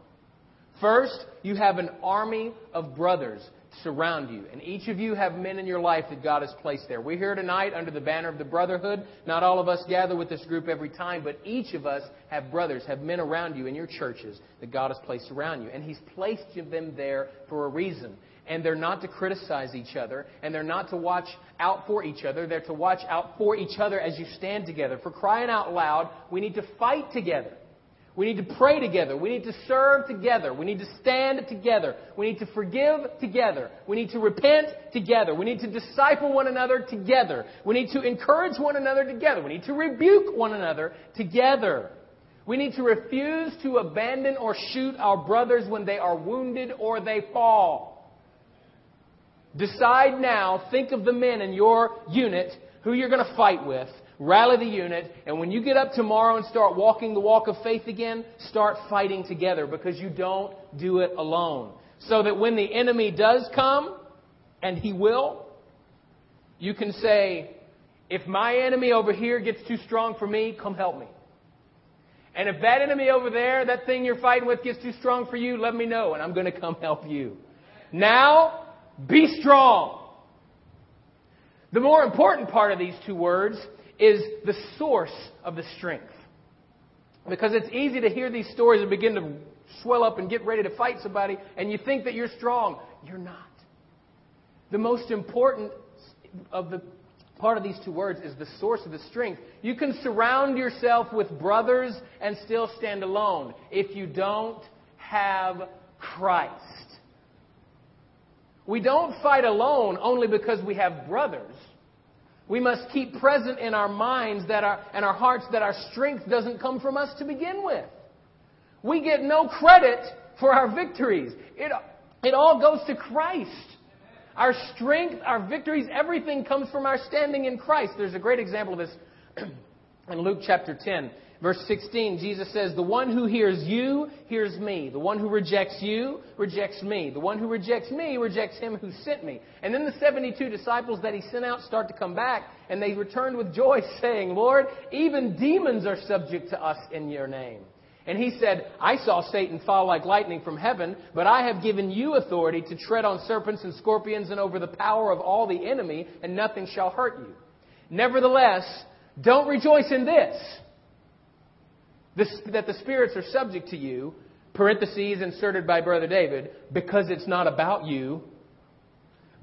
First, 0.81 1.25
you 1.43 1.55
have 1.55 1.77
an 1.77 1.89
army 2.03 2.51
of 2.73 2.95
brothers 2.95 3.41
surround 3.83 4.33
you. 4.33 4.45
And 4.51 4.61
each 4.61 4.87
of 4.87 4.99
you 4.99 5.13
have 5.15 5.35
men 5.35 5.59
in 5.59 5.65
your 5.65 5.79
life 5.79 6.05
that 6.09 6.23
God 6.23 6.41
has 6.41 6.53
placed 6.61 6.87
there. 6.87 7.01
We're 7.01 7.17
here 7.17 7.35
tonight 7.35 7.73
under 7.73 7.91
the 7.91 8.01
banner 8.01 8.29
of 8.29 8.37
the 8.37 8.45
brotherhood. 8.45 9.05
Not 9.25 9.43
all 9.43 9.59
of 9.59 9.67
us 9.67 9.83
gather 9.87 10.15
with 10.15 10.29
this 10.29 10.43
group 10.45 10.67
every 10.67 10.89
time, 10.89 11.23
but 11.23 11.39
each 11.43 11.73
of 11.73 11.85
us 11.85 12.03
have 12.29 12.51
brothers, 12.51 12.83
have 12.87 13.01
men 13.01 13.19
around 13.19 13.57
you 13.57 13.67
in 13.67 13.75
your 13.75 13.87
churches 13.87 14.39
that 14.59 14.71
God 14.71 14.91
has 14.91 14.97
placed 15.05 15.31
around 15.31 15.63
you. 15.63 15.69
And 15.69 15.83
He's 15.83 15.99
placed 16.13 16.43
them 16.55 16.95
there 16.95 17.29
for 17.49 17.65
a 17.65 17.69
reason. 17.69 18.15
And 18.47 18.63
they're 18.63 18.75
not 18.75 19.01
to 19.01 19.07
criticize 19.07 19.73
each 19.73 19.95
other, 19.95 20.27
and 20.43 20.53
they're 20.53 20.61
not 20.61 20.89
to 20.91 20.97
watch 20.97 21.27
out 21.59 21.87
for 21.87 22.03
each 22.03 22.25
other. 22.25 22.45
They're 22.45 22.61
to 22.61 22.73
watch 22.73 22.99
out 23.09 23.37
for 23.39 23.55
each 23.55 23.79
other 23.79 23.99
as 23.99 24.19
you 24.19 24.25
stand 24.35 24.67
together. 24.67 24.99
For 25.01 25.09
crying 25.09 25.49
out 25.49 25.73
loud, 25.73 26.11
we 26.29 26.41
need 26.41 26.53
to 26.55 26.63
fight 26.77 27.11
together. 27.11 27.53
We 28.15 28.25
need 28.25 28.37
to 28.47 28.55
pray 28.55 28.79
together. 28.79 29.17
We 29.17 29.29
need 29.29 29.43
to 29.43 29.53
serve 29.67 30.07
together. 30.07 30.53
We 30.53 30.65
need 30.65 30.79
to 30.79 30.87
stand 31.01 31.47
together. 31.49 31.95
We 32.15 32.31
need 32.31 32.39
to 32.39 32.45
forgive 32.47 33.01
together. 33.19 33.69
We 33.87 33.97
need 33.97 34.11
to 34.11 34.19
repent 34.19 34.69
together. 34.93 35.35
We 35.35 35.43
need 35.43 35.59
to 35.59 35.71
disciple 35.71 36.31
one 36.31 36.47
another 36.47 36.85
together. 36.89 37.45
We 37.65 37.73
need 37.73 37.91
to 37.91 38.01
encourage 38.01 38.57
one 38.57 38.77
another 38.77 39.03
together. 39.03 39.43
We 39.43 39.49
need 39.49 39.63
to 39.63 39.73
rebuke 39.73 40.35
one 40.35 40.53
another 40.53 40.93
together. 41.17 41.89
We 42.45 42.55
need 42.55 42.73
to 42.75 42.83
refuse 42.83 43.51
to 43.63 43.77
abandon 43.77 44.37
or 44.37 44.55
shoot 44.71 44.95
our 44.97 45.17
brothers 45.17 45.69
when 45.69 45.85
they 45.85 45.97
are 45.97 46.15
wounded 46.15 46.71
or 46.79 47.01
they 47.01 47.25
fall. 47.33 48.13
Decide 49.57 50.21
now, 50.21 50.67
think 50.71 50.91
of 50.91 51.03
the 51.03 51.13
men 51.13 51.41
in 51.41 51.53
your 51.53 51.97
unit 52.09 52.51
who 52.83 52.93
you're 52.93 53.09
going 53.09 53.25
to 53.25 53.35
fight 53.35 53.65
with 53.65 53.89
rally 54.19 54.57
the 54.57 54.71
unit, 54.71 55.11
and 55.25 55.39
when 55.39 55.51
you 55.51 55.63
get 55.63 55.77
up 55.77 55.93
tomorrow 55.93 56.37
and 56.37 56.45
start 56.45 56.75
walking 56.75 57.13
the 57.13 57.19
walk 57.19 57.47
of 57.47 57.55
faith 57.63 57.87
again, 57.87 58.25
start 58.49 58.77
fighting 58.89 59.25
together 59.27 59.67
because 59.67 59.97
you 59.99 60.09
don't 60.09 60.53
do 60.77 60.99
it 60.99 61.11
alone. 61.17 61.73
So 61.99 62.23
that 62.23 62.37
when 62.37 62.55
the 62.55 62.73
enemy 62.73 63.11
does 63.11 63.47
come, 63.55 63.97
and 64.61 64.77
he 64.77 64.93
will, 64.93 65.45
you 66.59 66.73
can 66.73 66.91
say, 66.93 67.51
if 68.09 68.25
my 68.27 68.57
enemy 68.57 68.91
over 68.91 69.13
here 69.13 69.39
gets 69.39 69.59
too 69.67 69.77
strong 69.85 70.15
for 70.17 70.27
me, 70.27 70.57
come 70.59 70.75
help 70.75 70.99
me. 70.99 71.07
And 72.35 72.49
if 72.49 72.61
that 72.61 72.81
enemy 72.81 73.09
over 73.09 73.29
there, 73.29 73.65
that 73.65 73.85
thing 73.85 74.03
you're 74.03 74.19
fighting 74.19 74.47
with 74.47 74.61
gets 74.63 74.81
too 74.81 74.91
strong 74.99 75.27
for 75.29 75.37
you, 75.37 75.57
let 75.57 75.73
me 75.73 75.85
know 75.85 76.13
and 76.13 76.21
I'm 76.21 76.33
going 76.33 76.45
to 76.45 76.59
come 76.59 76.75
help 76.81 77.07
you. 77.07 77.37
Now, 77.91 78.65
be 79.07 79.39
strong. 79.39 80.01
The 81.71 81.79
more 81.79 82.03
important 82.03 82.49
part 82.49 82.71
of 82.71 82.79
these 82.79 82.93
two 83.05 83.15
words 83.15 83.57
is 83.99 84.21
the 84.45 84.53
source 84.77 85.13
of 85.43 85.55
the 85.55 85.63
strength. 85.77 86.13
Because 87.27 87.53
it's 87.53 87.69
easy 87.71 88.01
to 88.01 88.09
hear 88.09 88.29
these 88.29 88.47
stories 88.49 88.81
and 88.81 88.89
begin 88.89 89.15
to 89.15 89.33
swell 89.81 90.03
up 90.03 90.19
and 90.19 90.29
get 90.29 90.45
ready 90.45 90.63
to 90.63 90.75
fight 90.75 90.97
somebody, 91.01 91.37
and 91.57 91.71
you 91.71 91.77
think 91.77 92.03
that 92.03 92.13
you're 92.13 92.29
strong. 92.37 92.79
You're 93.05 93.17
not. 93.17 93.37
The 94.71 94.77
most 94.77 95.11
important 95.11 95.71
of 96.51 96.69
the 96.69 96.81
part 97.37 97.57
of 97.57 97.63
these 97.63 97.77
two 97.83 97.91
words 97.91 98.19
is 98.21 98.37
the 98.37 98.47
source 98.59 98.81
of 98.85 98.91
the 98.91 98.99
strength. 99.09 99.41
You 99.61 99.75
can 99.75 99.99
surround 100.01 100.57
yourself 100.57 101.11
with 101.11 101.29
brothers 101.39 101.93
and 102.21 102.37
still 102.45 102.69
stand 102.77 103.03
alone 103.03 103.53
if 103.71 103.95
you 103.95 104.07
don't 104.07 104.63
have 104.97 105.67
Christ. 105.99 106.53
We 108.65 108.79
don't 108.79 109.21
fight 109.21 109.43
alone 109.43 109.97
only 110.01 110.27
because 110.27 110.63
we 110.63 110.75
have 110.75 111.07
brothers. 111.07 111.53
We 112.47 112.59
must 112.59 112.89
keep 112.91 113.17
present 113.19 113.59
in 113.59 113.73
our 113.73 113.89
minds 113.89 114.47
that 114.47 114.63
our, 114.63 114.85
and 114.93 115.03
our 115.03 115.13
hearts 115.13 115.45
that 115.51 115.61
our 115.61 115.73
strength 115.91 116.29
doesn't 116.29 116.59
come 116.59 116.79
from 116.79 116.95
us 116.95 117.17
to 117.17 117.25
begin 117.25 117.63
with. 117.63 117.85
We 118.83 119.01
get 119.01 119.23
no 119.23 119.47
credit 119.47 119.99
for 120.39 120.53
our 120.53 120.73
victories. 120.73 121.31
It, 121.55 121.71
it 122.23 122.33
all 122.35 122.59
goes 122.59 122.85
to 122.85 122.95
Christ. 122.95 123.49
Our 124.35 124.53
strength, 124.75 125.21
our 125.25 125.47
victories, 125.47 125.87
everything 125.91 126.43
comes 126.43 126.69
from 126.69 126.85
our 126.85 126.97
standing 127.07 127.45
in 127.45 127.57
Christ. 127.57 127.93
There's 127.97 128.13
a 128.13 128.19
great 128.19 128.39
example 128.39 128.73
of 128.73 128.87
this 128.87 128.95
in 130.11 130.19
Luke 130.19 130.39
chapter 130.45 130.77
10. 130.79 131.09
Verse 131.45 131.63
16, 131.67 132.17
Jesus 132.17 132.51
says, 132.51 132.73
The 132.73 132.81
one 132.81 133.13
who 133.13 133.27
hears 133.27 133.63
you 133.65 134.09
hears 134.25 134.57
me. 134.57 134.89
The 134.89 134.97
one 134.97 135.19
who 135.19 135.29
rejects 135.29 135.77
you 135.79 136.21
rejects 136.37 136.81
me. 136.81 137.11
The 137.11 137.19
one 137.19 137.37
who 137.37 137.47
rejects 137.47 137.91
me 137.91 138.17
rejects 138.17 138.57
him 138.57 138.77
who 138.77 138.89
sent 139.03 139.23
me. 139.23 139.39
And 139.61 139.71
then 139.71 139.85
the 139.85 139.93
72 139.99 140.49
disciples 140.49 141.03
that 141.03 141.13
he 141.13 141.21
sent 141.29 141.45
out 141.45 141.61
start 141.61 141.87
to 141.89 141.93
come 141.93 142.15
back, 142.15 142.49
and 142.67 142.81
they 142.81 142.93
returned 142.93 143.37
with 143.37 143.53
joy, 143.53 143.81
saying, 144.01 144.33
Lord, 144.33 144.65
even 144.91 145.37
demons 145.37 145.85
are 145.85 146.01
subject 146.07 146.49
to 146.49 146.59
us 146.59 146.79
in 146.91 147.09
your 147.09 147.27
name. 147.27 147.61
And 148.07 148.17
he 148.17 148.39
said, 148.39 148.65
I 148.81 148.97
saw 149.05 149.21
Satan 149.31 149.61
fall 149.67 149.85
like 149.85 150.03
lightning 150.03 150.41
from 150.41 150.57
heaven, 150.57 150.95
but 151.13 151.27
I 151.27 151.45
have 151.45 151.61
given 151.61 151.91
you 151.91 152.15
authority 152.15 152.63
to 152.69 152.75
tread 152.75 153.05
on 153.05 153.23
serpents 153.27 153.63
and 153.63 153.75
scorpions 153.75 154.31
and 154.31 154.39
over 154.39 154.57
the 154.57 154.65
power 154.65 155.11
of 155.11 155.19
all 155.19 155.45
the 155.45 155.63
enemy, 155.69 156.07
and 156.23 156.35
nothing 156.35 156.65
shall 156.73 156.89
hurt 156.89 157.19
you. 157.19 157.35
Nevertheless, 157.91 158.65
don't 159.21 159.47
rejoice 159.47 159.91
in 159.91 160.05
this 160.05 160.35
this, 162.15 162.33
that 162.51 162.65
the 162.65 162.73
spirits 162.75 163.15
are 163.15 163.23
subject 163.31 163.69
to 163.69 163.77
you, 163.77 164.13
parentheses 164.53 165.21
inserted 165.21 165.67
by 165.67 165.81
Brother 165.81 166.07
David, 166.07 166.51
because 166.71 167.09
it's 167.09 167.27
not 167.27 167.47
about 167.47 167.85
you, 167.85 168.21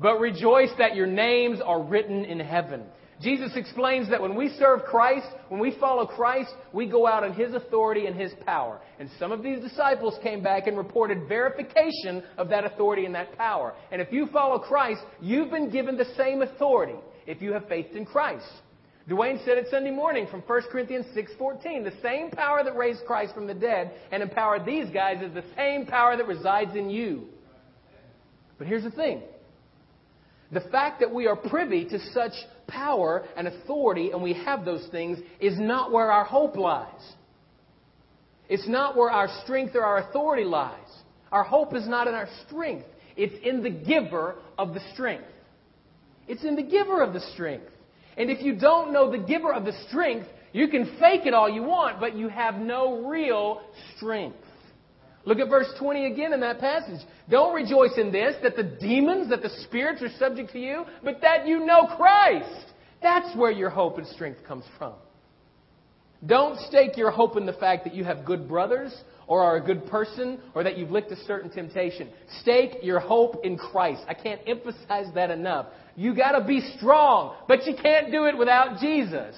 but 0.01 0.19
rejoice 0.19 0.71
that 0.79 0.97
your 0.97 1.07
names 1.07 1.61
are 1.65 1.83
written 1.83 2.25
in 2.25 2.41
heaven. 2.41 2.83
Jesus 3.21 3.53
explains 3.55 4.11
that 4.11 4.21
when 4.21 4.35
we 4.35 4.49
serve 4.59 4.83
Christ, 4.83 5.27
when 5.49 5.61
we 5.61 5.77
follow 5.79 6.07
Christ, 6.07 6.51
we 6.73 6.89
go 6.89 7.07
out 7.07 7.23
in 7.23 7.33
His 7.35 7.55
authority 7.55 8.07
and 8.07 8.19
His 8.19 8.33
power. 8.45 8.81
And 8.99 9.09
some 9.19 9.31
of 9.31 9.45
these 9.45 9.61
disciples 9.61 10.19
came 10.23 10.43
back 10.43 10.67
and 10.67 10.77
reported 10.77 11.29
verification 11.29 12.25
of 12.37 12.49
that 12.49 12.65
authority 12.65 13.05
and 13.05 13.15
that 13.15 13.37
power. 13.37 13.75
And 13.93 14.03
if 14.03 14.11
you 14.13 14.27
follow 14.33 14.59
Christ, 14.59 15.03
you've 15.21 15.51
been 15.51 15.71
given 15.71 15.97
the 15.97 16.13
same 16.17 16.43
authority 16.43 16.97
if 17.27 17.41
you 17.41 17.53
have 17.53 17.69
faith 17.69 17.95
in 17.95 18.05
Christ. 18.05 18.51
Dwayne 19.09 19.45
said 19.45 19.59
it 19.59 19.67
Sunday 19.69 19.91
morning 19.91 20.29
from 20.31 20.43
1 20.43 20.63
Corinthians 20.71 21.07
6:14. 21.15 21.83
The 21.85 22.01
same 22.03 22.31
power 22.31 22.63
that 22.63 22.77
raised 22.77 23.05
Christ 23.05 23.35
from 23.35 23.47
the 23.47 23.55
dead 23.55 23.93
and 24.13 24.23
empowered 24.23 24.65
these 24.65 24.89
guys 24.91 25.21
is 25.23 25.35
the 25.35 25.45
same 25.57 25.87
power 25.87 26.17
that 26.17 26.27
resides 26.27 26.77
in 26.77 26.89
you. 26.89 27.29
But 28.59 28.69
here's 28.69 28.85
the 28.85 28.91
thing. 28.91 29.23
The 30.53 30.61
fact 30.61 31.01
that 31.01 31.13
we 31.13 31.27
are 31.27 31.35
privy 31.35 31.85
to 31.87 31.99
such 32.13 32.33
power 32.69 33.25
and 33.37 33.49
authority 33.49 34.13
and 34.13 34.23
we 34.23 34.35
have 34.35 34.65
those 34.65 34.87
things 34.93 35.19
is 35.41 35.59
not 35.59 35.91
where 35.91 36.13
our 36.13 36.25
hope 36.25 36.57
lies. 36.57 37.13
It's 38.49 38.69
not 38.69 38.97
where 38.97 39.11
our 39.11 39.29
strength 39.43 39.75
or 39.75 39.83
our 39.83 39.99
authority 39.99 40.45
lies. 40.45 40.77
Our 41.33 41.43
hope 41.43 41.75
is 41.75 41.89
not 41.89 42.07
in 42.07 42.15
our 42.15 42.29
strength. 42.47 42.87
It's 43.17 43.35
in 43.43 43.63
the 43.63 43.71
giver 43.71 44.37
of 44.59 44.75
the 44.75 44.81
strength. 44.93 45.25
It's 46.29 46.45
in 46.45 46.55
the 46.55 46.63
giver 46.63 47.03
of 47.03 47.15
the 47.15 47.21
strength. 47.33 47.72
And 48.17 48.31
if 48.31 48.43
you 48.43 48.55
don't 48.55 48.93
know 48.93 49.11
the 49.11 49.19
giver 49.19 49.53
of 49.53 49.65
the 49.65 49.73
strength, 49.89 50.27
you 50.53 50.69
can 50.69 50.97
fake 50.99 51.23
it 51.25 51.35
all 51.35 51.49
you 51.49 51.63
want, 51.63 51.99
but 51.99 52.15
you 52.15 52.29
have 52.29 52.57
no 52.57 53.07
real 53.09 53.63
strength. 53.97 54.37
Look 55.25 55.39
at 55.39 55.49
verse 55.49 55.73
20 55.79 56.07
again 56.07 56.33
in 56.33 56.41
that 56.41 56.59
passage. 56.59 57.01
Don't 57.31 57.55
rejoice 57.55 57.97
in 57.97 58.11
this, 58.11 58.35
that 58.43 58.57
the 58.57 58.65
demons, 58.65 59.31
that 59.31 59.41
the 59.41 59.51
spirits 59.63 60.03
are 60.03 60.11
subject 60.19 60.53
to 60.53 60.59
you, 60.59 60.85
but 61.05 61.21
that 61.23 61.47
you 61.47 61.65
know 61.65 61.87
Christ. 61.97 62.67
That's 63.03 63.35
where 63.37 63.51
your 63.51 63.71
hope 63.71 63.99
and 63.99 64.07
strength 64.09 64.41
comes 64.47 64.65
from. 64.79 64.95
Don't 66.27 66.59
stake 66.61 66.97
your 66.97 67.11
hope 67.11 67.37
in 67.37 67.47
the 67.47 67.53
fact 67.53 67.85
that 67.85 67.95
you 67.95 68.05
have 68.05 68.25
good 68.25 68.49
brothers 68.49 68.95
or 69.33 69.43
are 69.43 69.57
a 69.57 69.63
good 69.63 69.87
person 69.87 70.39
or 70.55 70.63
that 70.63 70.77
you've 70.77 70.91
licked 70.91 71.11
a 71.11 71.17
certain 71.25 71.49
temptation. 71.49 72.11
Stake 72.43 72.73
your 72.83 73.01
hope 73.01 73.47
in 73.47 73.57
Christ. 73.57 74.03
I 74.07 74.13
can't 74.13 74.43
emphasize 74.47 75.07
that 75.15 75.31
enough. 75.31 75.69
You 75.97 76.15
got 76.15 76.39
to 76.39 76.45
be 76.45 76.61
strong, 76.77 77.35
but 77.49 77.65
you 77.65 77.75
can't 77.83 78.13
do 78.13 78.27
it 78.27 78.37
without 78.37 78.79
Jesus. 78.79 79.35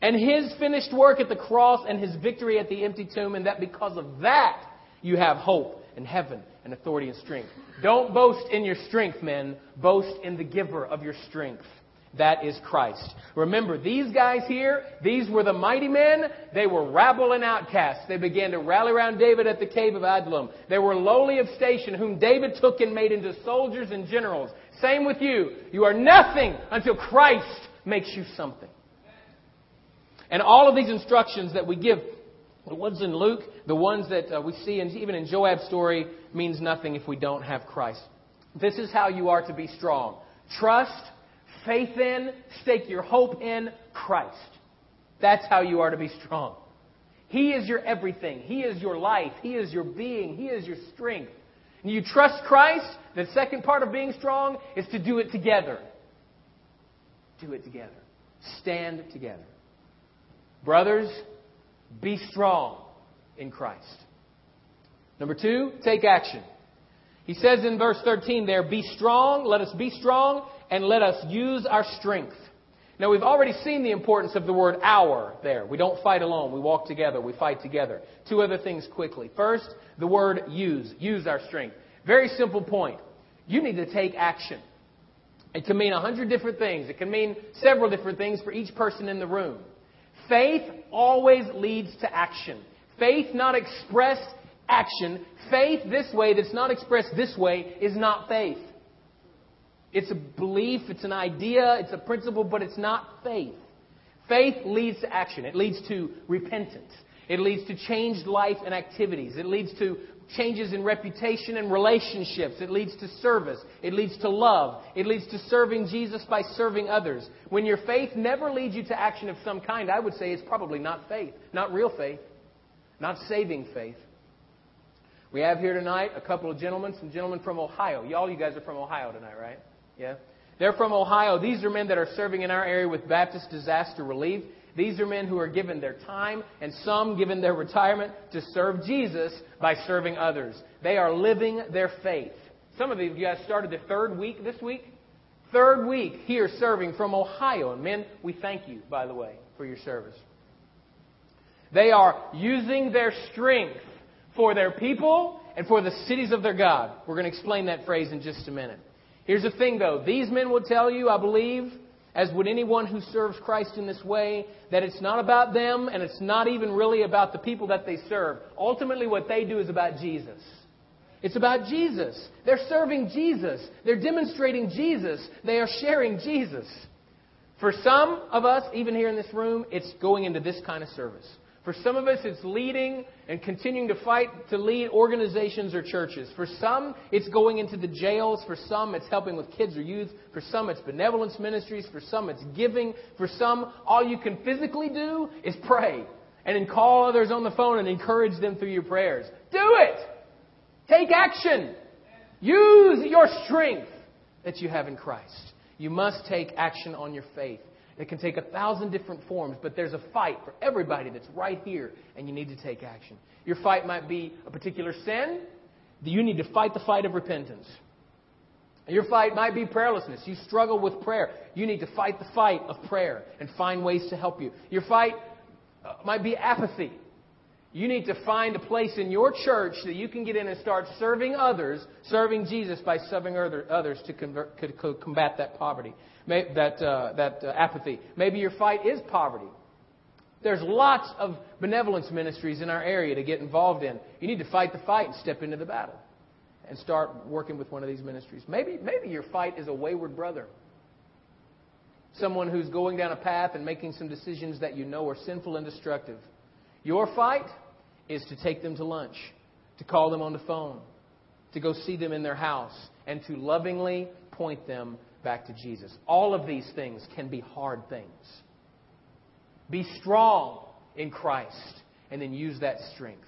And 0.00 0.16
his 0.16 0.54
finished 0.58 0.90
work 0.90 1.20
at 1.20 1.28
the 1.28 1.36
cross 1.36 1.84
and 1.86 2.00
his 2.00 2.16
victory 2.22 2.58
at 2.58 2.70
the 2.70 2.82
empty 2.82 3.06
tomb, 3.14 3.34
and 3.34 3.44
that 3.44 3.60
because 3.60 3.98
of 3.98 4.20
that, 4.22 4.62
you 5.02 5.18
have 5.18 5.36
hope 5.36 5.84
and 5.94 6.06
heaven 6.06 6.40
and 6.64 6.72
authority 6.72 7.10
and 7.10 7.18
strength. 7.18 7.50
Don't 7.82 8.14
boast 8.14 8.50
in 8.50 8.64
your 8.64 8.76
strength, 8.88 9.22
men. 9.22 9.54
Boast 9.76 10.16
in 10.24 10.38
the 10.38 10.44
giver 10.44 10.86
of 10.86 11.02
your 11.02 11.14
strength. 11.28 11.66
That 12.18 12.44
is 12.44 12.58
Christ. 12.62 13.14
Remember, 13.34 13.78
these 13.78 14.12
guys 14.12 14.40
here, 14.46 14.84
these 15.02 15.30
were 15.30 15.42
the 15.42 15.52
mighty 15.52 15.88
men. 15.88 16.24
They 16.52 16.66
were 16.66 16.90
rabble 16.90 17.32
and 17.32 17.42
outcasts. 17.42 18.04
They 18.06 18.18
began 18.18 18.50
to 18.50 18.58
rally 18.58 18.92
around 18.92 19.18
David 19.18 19.46
at 19.46 19.58
the 19.58 19.66
cave 19.66 19.94
of 19.94 20.02
Adullam. 20.02 20.50
They 20.68 20.78
were 20.78 20.94
lowly 20.94 21.38
of 21.38 21.48
station, 21.56 21.94
whom 21.94 22.18
David 22.18 22.52
took 22.60 22.80
and 22.80 22.94
made 22.94 23.12
into 23.12 23.32
soldiers 23.44 23.90
and 23.90 24.06
generals. 24.06 24.50
Same 24.80 25.06
with 25.06 25.22
you. 25.22 25.52
You 25.72 25.84
are 25.84 25.94
nothing 25.94 26.54
until 26.70 26.96
Christ 26.96 27.68
makes 27.86 28.12
you 28.14 28.24
something. 28.36 28.68
And 30.30 30.42
all 30.42 30.68
of 30.68 30.76
these 30.76 30.90
instructions 30.90 31.54
that 31.54 31.66
we 31.66 31.76
give, 31.76 31.98
the 32.66 32.74
ones 32.74 33.00
in 33.00 33.14
Luke, 33.16 33.40
the 33.66 33.74
ones 33.74 34.08
that 34.10 34.34
uh, 34.34 34.40
we 34.40 34.52
see 34.64 34.80
in, 34.80 34.88
even 34.90 35.14
in 35.14 35.26
Joab's 35.26 35.64
story, 35.64 36.06
means 36.34 36.60
nothing 36.60 36.94
if 36.94 37.08
we 37.08 37.16
don't 37.16 37.42
have 37.42 37.62
Christ. 37.66 38.00
This 38.58 38.76
is 38.76 38.92
how 38.92 39.08
you 39.08 39.30
are 39.30 39.46
to 39.46 39.54
be 39.54 39.66
strong. 39.66 40.16
Trust 40.58 41.02
faith 41.64 41.96
in, 41.96 42.32
stake 42.62 42.88
your 42.88 43.02
hope 43.02 43.40
in 43.40 43.70
Christ. 43.92 44.36
That's 45.20 45.46
how 45.48 45.62
you 45.62 45.80
are 45.80 45.90
to 45.90 45.96
be 45.96 46.10
strong. 46.24 46.56
He 47.28 47.52
is 47.52 47.68
your 47.68 47.78
everything. 47.80 48.40
He 48.40 48.60
is 48.60 48.82
your 48.82 48.98
life. 48.98 49.32
He 49.40 49.54
is 49.54 49.72
your 49.72 49.84
being. 49.84 50.36
He 50.36 50.46
is 50.46 50.66
your 50.66 50.76
strength. 50.94 51.32
And 51.82 51.90
you 51.90 52.02
trust 52.02 52.44
Christ, 52.44 52.86
the 53.16 53.26
second 53.32 53.64
part 53.64 53.82
of 53.82 53.90
being 53.90 54.12
strong 54.18 54.58
is 54.76 54.86
to 54.88 55.02
do 55.02 55.18
it 55.18 55.32
together. 55.32 55.78
Do 57.40 57.52
it 57.52 57.64
together. 57.64 57.90
Stand 58.60 59.04
together. 59.12 59.42
Brothers, 60.64 61.10
be 62.00 62.18
strong 62.30 62.84
in 63.36 63.50
Christ. 63.50 63.96
Number 65.18 65.34
two, 65.34 65.72
take 65.82 66.04
action. 66.04 66.42
He 67.24 67.34
says 67.34 67.64
in 67.64 67.78
verse 67.78 67.98
13 68.04 68.46
there, 68.46 68.62
Be 68.62 68.82
strong, 68.96 69.44
let 69.44 69.60
us 69.60 69.72
be 69.76 69.90
strong, 69.90 70.48
and 70.72 70.86
let 70.86 71.02
us 71.02 71.22
use 71.28 71.66
our 71.66 71.84
strength. 72.00 72.34
Now, 72.98 73.10
we've 73.10 73.22
already 73.22 73.52
seen 73.62 73.82
the 73.82 73.90
importance 73.90 74.34
of 74.34 74.46
the 74.46 74.54
word 74.54 74.76
our 74.82 75.34
there. 75.42 75.66
We 75.66 75.76
don't 75.76 76.02
fight 76.02 76.22
alone. 76.22 76.50
We 76.50 76.60
walk 76.60 76.86
together. 76.86 77.20
We 77.20 77.34
fight 77.34 77.60
together. 77.60 78.00
Two 78.26 78.40
other 78.40 78.56
things 78.56 78.88
quickly. 78.94 79.30
First, 79.36 79.68
the 79.98 80.06
word 80.06 80.44
use. 80.48 80.94
Use 80.98 81.26
our 81.26 81.40
strength. 81.48 81.76
Very 82.06 82.28
simple 82.28 82.62
point. 82.62 82.98
You 83.46 83.62
need 83.62 83.76
to 83.76 83.92
take 83.92 84.14
action. 84.16 84.60
It 85.54 85.66
can 85.66 85.76
mean 85.76 85.92
a 85.92 86.00
hundred 86.00 86.30
different 86.30 86.58
things. 86.58 86.88
It 86.88 86.96
can 86.96 87.10
mean 87.10 87.36
several 87.60 87.90
different 87.90 88.16
things 88.16 88.40
for 88.42 88.50
each 88.50 88.74
person 88.74 89.10
in 89.10 89.18
the 89.18 89.26
room. 89.26 89.58
Faith 90.26 90.62
always 90.90 91.44
leads 91.52 91.94
to 92.00 92.16
action. 92.16 92.62
Faith 92.98 93.34
not 93.34 93.54
expressed 93.54 94.34
action. 94.70 95.26
Faith 95.50 95.80
this 95.90 96.06
way 96.14 96.32
that's 96.32 96.54
not 96.54 96.70
expressed 96.70 97.10
this 97.14 97.36
way 97.36 97.76
is 97.78 97.94
not 97.94 98.26
faith. 98.26 98.56
It's 99.92 100.10
a 100.10 100.14
belief, 100.14 100.82
it's 100.88 101.04
an 101.04 101.12
idea, 101.12 101.76
it's 101.80 101.92
a 101.92 101.98
principle, 101.98 102.44
but 102.44 102.62
it's 102.62 102.78
not 102.78 103.06
faith. 103.22 103.54
Faith 104.28 104.56
leads 104.64 105.00
to 105.00 105.12
action. 105.12 105.44
It 105.44 105.54
leads 105.54 105.86
to 105.88 106.10
repentance. 106.28 106.90
It 107.28 107.40
leads 107.40 107.66
to 107.66 107.76
changed 107.76 108.26
life 108.26 108.56
and 108.64 108.72
activities. 108.72 109.36
It 109.36 109.46
leads 109.46 109.76
to 109.78 109.98
changes 110.36 110.72
in 110.72 110.82
reputation 110.82 111.56
and 111.58 111.70
relationships. 111.70 112.54
It 112.60 112.70
leads 112.70 112.96
to 112.96 113.08
service. 113.20 113.58
It 113.82 113.92
leads 113.92 114.16
to 114.18 114.28
love. 114.28 114.82
It 114.94 115.06
leads 115.06 115.26
to 115.28 115.38
serving 115.38 115.88
Jesus 115.88 116.24
by 116.28 116.42
serving 116.56 116.88
others. 116.88 117.28
When 117.50 117.66
your 117.66 117.76
faith 117.78 118.10
never 118.16 118.50
leads 118.50 118.74
you 118.74 118.84
to 118.84 118.98
action 118.98 119.28
of 119.28 119.36
some 119.44 119.60
kind, 119.60 119.90
I 119.90 120.00
would 120.00 120.14
say 120.14 120.32
it's 120.32 120.42
probably 120.48 120.78
not 120.78 121.08
faith, 121.08 121.34
not 121.52 121.72
real 121.72 121.94
faith, 121.96 122.20
not 122.98 123.18
saving 123.28 123.68
faith. 123.74 123.96
We 125.32 125.40
have 125.40 125.58
here 125.58 125.74
tonight 125.74 126.12
a 126.16 126.20
couple 126.20 126.50
of 126.50 126.58
gentlemen, 126.58 126.94
some 126.98 127.10
gentlemen 127.10 127.40
from 127.40 127.58
Ohio. 127.58 128.04
Y'all, 128.04 128.30
you 128.30 128.36
guys 128.36 128.56
are 128.56 128.60
from 128.60 128.76
Ohio 128.76 129.12
tonight, 129.12 129.38
right? 129.38 129.58
Yeah? 129.98 130.14
They're 130.58 130.72
from 130.72 130.92
Ohio. 130.92 131.38
These 131.38 131.64
are 131.64 131.70
men 131.70 131.88
that 131.88 131.98
are 131.98 132.08
serving 132.14 132.42
in 132.42 132.50
our 132.50 132.64
area 132.64 132.88
with 132.88 133.08
Baptist 133.08 133.50
Disaster 133.50 134.04
Relief. 134.04 134.44
These 134.76 135.00
are 135.00 135.06
men 135.06 135.26
who 135.26 135.38
are 135.38 135.48
given 135.48 135.80
their 135.80 135.94
time 136.06 136.42
and 136.60 136.72
some 136.84 137.18
given 137.18 137.40
their 137.40 137.54
retirement 137.54 138.12
to 138.32 138.40
serve 138.52 138.84
Jesus 138.84 139.32
by 139.60 139.74
serving 139.86 140.16
others. 140.16 140.54
They 140.82 140.96
are 140.96 141.12
living 141.12 141.62
their 141.72 141.90
faith. 142.02 142.32
Some 142.78 142.90
of 142.90 142.98
you 142.98 143.14
guys 143.14 143.38
started 143.44 143.70
the 143.70 143.86
third 143.86 144.18
week 144.18 144.42
this 144.44 144.60
week. 144.62 144.84
Third 145.52 145.86
week 145.86 146.14
here 146.24 146.48
serving 146.58 146.94
from 146.94 147.14
Ohio. 147.14 147.72
And 147.72 147.82
men, 147.82 148.06
we 148.22 148.32
thank 148.32 148.66
you, 148.66 148.80
by 148.88 149.06
the 149.06 149.14
way, 149.14 149.34
for 149.58 149.66
your 149.66 149.76
service. 149.78 150.16
They 151.74 151.90
are 151.90 152.30
using 152.32 152.92
their 152.92 153.12
strength 153.32 153.80
for 154.34 154.54
their 154.54 154.70
people 154.70 155.40
and 155.56 155.66
for 155.66 155.82
the 155.82 155.90
cities 156.06 156.32
of 156.32 156.42
their 156.42 156.54
God. 156.54 156.92
We're 157.06 157.16
going 157.16 157.30
to 157.30 157.36
explain 157.36 157.66
that 157.66 157.84
phrase 157.84 158.12
in 158.12 158.22
just 158.22 158.48
a 158.48 158.50
minute. 158.50 158.78
Here's 159.24 159.42
the 159.42 159.50
thing, 159.52 159.78
though. 159.78 160.02
These 160.04 160.30
men 160.30 160.50
will 160.50 160.62
tell 160.62 160.90
you, 160.90 161.08
I 161.08 161.18
believe, 161.18 161.72
as 162.14 162.30
would 162.32 162.46
anyone 162.46 162.86
who 162.86 163.00
serves 163.00 163.38
Christ 163.44 163.76
in 163.76 163.86
this 163.86 164.02
way, 164.04 164.46
that 164.70 164.82
it's 164.82 165.00
not 165.00 165.18
about 165.18 165.54
them 165.54 165.88
and 165.88 166.02
it's 166.02 166.20
not 166.20 166.48
even 166.48 166.72
really 166.72 167.02
about 167.02 167.32
the 167.32 167.38
people 167.38 167.68
that 167.68 167.86
they 167.86 167.96
serve. 168.08 168.38
Ultimately, 168.58 169.06
what 169.06 169.28
they 169.28 169.44
do 169.44 169.58
is 169.58 169.68
about 169.68 169.98
Jesus. 169.98 170.40
It's 171.22 171.36
about 171.36 171.68
Jesus. 171.68 172.28
They're 172.44 172.66
serving 172.68 173.10
Jesus. 173.14 173.60
They're 173.84 174.00
demonstrating 174.00 174.70
Jesus. 174.70 175.26
They 175.44 175.58
are 175.58 175.68
sharing 175.80 176.18
Jesus. 176.18 176.66
For 177.60 177.72
some 177.84 178.22
of 178.32 178.44
us, 178.44 178.64
even 178.74 178.94
here 178.96 179.08
in 179.08 179.14
this 179.14 179.32
room, 179.32 179.64
it's 179.70 179.92
going 180.02 180.24
into 180.24 180.40
this 180.40 180.60
kind 180.66 180.82
of 180.82 180.88
service. 180.90 181.28
For 181.64 181.72
some 181.84 181.94
of 181.94 182.08
us, 182.08 182.18
it's 182.24 182.42
leading 182.42 183.04
and 183.28 183.40
continuing 183.40 183.86
to 183.88 183.94
fight 184.04 184.28
to 184.50 184.58
lead 184.58 184.88
organizations 184.88 185.74
or 185.74 185.82
churches. 185.82 186.28
For 186.34 186.44
some, 186.44 186.96
it's 187.12 187.28
going 187.28 187.58
into 187.58 187.76
the 187.76 187.86
jails. 187.86 188.42
For 188.48 188.56
some, 188.66 188.96
it's 188.96 189.06
helping 189.08 189.36
with 189.36 189.48
kids 189.52 189.76
or 189.76 189.82
youth. 189.82 190.10
For 190.32 190.40
some, 190.40 190.68
it's 190.70 190.80
benevolence 190.80 191.38
ministries. 191.38 191.86
For 191.92 192.00
some, 192.00 192.28
it's 192.28 192.42
giving. 192.56 192.94
For 193.16 193.28
some, 193.28 193.72
all 193.86 194.04
you 194.04 194.18
can 194.18 194.38
physically 194.44 194.88
do 194.88 195.28
is 195.44 195.54
pray 195.64 196.04
and 196.44 196.56
then 196.56 196.66
call 196.66 197.08
others 197.08 197.30
on 197.30 197.44
the 197.44 197.52
phone 197.52 197.78
and 197.78 197.86
encourage 197.86 198.40
them 198.40 198.56
through 198.56 198.72
your 198.72 198.82
prayers. 198.82 199.26
Do 199.52 199.76
it! 199.78 200.00
Take 200.88 201.10
action! 201.12 201.76
Use 202.40 203.06
your 203.06 203.28
strength 203.44 203.88
that 204.44 204.56
you 204.58 204.68
have 204.68 204.88
in 204.88 204.96
Christ. 204.96 205.52
You 205.78 205.90
must 205.90 206.26
take 206.28 206.48
action 206.56 206.96
on 206.96 207.14
your 207.14 207.24
faith. 207.36 207.60
It 208.02 208.08
can 208.08 208.18
take 208.18 208.36
a 208.36 208.42
thousand 208.42 208.90
different 208.90 209.20
forms, 209.28 209.56
but 209.62 209.76
there's 209.76 209.92
a 209.92 210.00
fight 210.12 210.36
for 210.44 210.54
everybody 210.60 211.08
that's 211.08 211.28
right 211.36 211.60
here, 211.64 211.92
and 212.16 212.26
you 212.26 212.34
need 212.34 212.48
to 212.48 212.56
take 212.56 212.82
action. 212.82 213.16
Your 213.46 213.54
fight 213.62 213.86
might 213.86 214.08
be 214.08 214.34
a 214.44 214.50
particular 214.50 214.92
sin. 215.04 215.42
You 216.02 216.24
need 216.24 216.36
to 216.38 216.52
fight 216.52 216.74
the 216.74 216.80
fight 216.80 217.04
of 217.04 217.14
repentance. 217.14 217.64
Your 218.88 219.04
fight 219.04 219.36
might 219.36 219.54
be 219.54 219.66
prayerlessness. 219.66 220.26
You 220.26 220.34
struggle 220.48 220.80
with 220.80 221.00
prayer. 221.02 221.30
You 221.54 221.64
need 221.64 221.78
to 221.78 221.86
fight 221.94 222.18
the 222.18 222.26
fight 222.34 222.62
of 222.66 222.76
prayer 222.88 223.22
and 223.38 223.48
find 223.56 223.84
ways 223.84 224.10
to 224.10 224.16
help 224.16 224.42
you. 224.42 224.50
Your 224.68 224.82
fight 224.82 225.12
uh, 225.84 225.94
might 226.04 226.24
be 226.24 226.36
apathy. 226.36 226.90
You 227.72 227.88
need 227.88 228.04
to 228.06 228.24
find 228.26 228.54
a 228.54 228.58
place 228.58 228.92
in 228.98 229.10
your 229.10 229.32
church 229.44 229.74
that 229.86 229.94
you 229.94 230.06
can 230.06 230.24
get 230.24 230.36
in 230.36 230.46
and 230.46 230.60
start 230.60 230.84
serving 230.98 231.34
others, 231.34 231.84
serving 232.08 232.46
Jesus 232.46 232.80
by 232.80 232.98
serving 232.98 233.36
others 233.36 233.98
to, 234.06 234.12
convert, 234.12 234.58
to 234.60 234.94
combat 235.02 235.36
that 235.38 235.58
poverty 235.58 235.94
that, 236.28 236.82
uh, 236.82 237.12
that 237.14 237.42
uh, 237.42 237.52
apathy. 237.56 237.98
Maybe 238.16 238.38
your 238.38 238.50
fight 238.52 238.86
is 238.86 239.00
poverty. 239.10 239.46
There's 240.42 240.60
lots 240.60 241.08
of 241.18 241.36
benevolence 241.60 242.10
ministries 242.10 242.60
in 242.60 242.68
our 242.68 242.82
area 242.82 243.14
to 243.14 243.22
get 243.22 243.40
involved 243.40 243.84
in. 243.84 243.98
You 244.20 244.28
need 244.28 244.38
to 244.38 244.50
fight 244.50 244.72
the 244.72 244.80
fight 244.80 245.06
and 245.06 245.16
step 245.16 245.42
into 245.42 245.56
the 245.56 245.66
battle 245.66 245.94
and 246.68 246.78
start 246.78 247.26
working 247.26 247.58
with 247.58 247.70
one 247.70 247.82
of 247.82 247.88
these 247.88 248.00
ministries. 248.00 248.42
Maybe, 248.48 248.78
maybe 248.82 249.08
your 249.08 249.22
fight 249.24 249.58
is 249.58 249.68
a 249.68 249.74
wayward 249.74 250.16
brother. 250.16 250.46
Someone 252.14 252.50
who's 252.50 252.68
going 252.68 252.96
down 252.96 253.12
a 253.12 253.16
path 253.16 253.52
and 253.54 253.64
making 253.64 253.92
some 253.92 254.08
decisions 254.08 254.60
that 254.60 254.76
you 254.76 254.84
know 254.84 255.08
are 255.08 255.16
sinful 255.24 255.56
and 255.56 255.64
destructive. 255.64 256.18
Your 256.82 257.06
fight 257.14 257.46
is 258.08 258.24
to 258.28 258.36
take 258.42 258.62
them 258.62 258.76
to 258.76 258.84
lunch, 258.84 259.16
to 259.78 259.84
call 259.84 260.10
them 260.10 260.22
on 260.22 260.32
the 260.32 260.38
phone, 260.40 260.80
to 261.52 261.60
go 261.60 261.72
see 261.72 261.96
them 261.96 262.12
in 262.12 262.22
their 262.22 262.34
house, 262.34 262.76
and 263.06 263.22
to 263.26 263.36
lovingly 263.36 264.08
point 264.32 264.66
them 264.66 264.98
back 265.22 265.46
to 265.46 265.54
Jesus. 265.54 265.92
All 266.06 266.34
of 266.34 266.46
these 266.46 266.68
things 266.74 267.06
can 267.14 267.28
be 267.28 267.40
hard 267.40 267.88
things. 267.88 268.06
Be 269.70 269.84
strong 270.00 270.66
in 270.96 271.10
Christ 271.10 271.80
and 272.10 272.20
then 272.20 272.32
use 272.32 272.60
that 272.60 272.76
strength. 272.94 273.26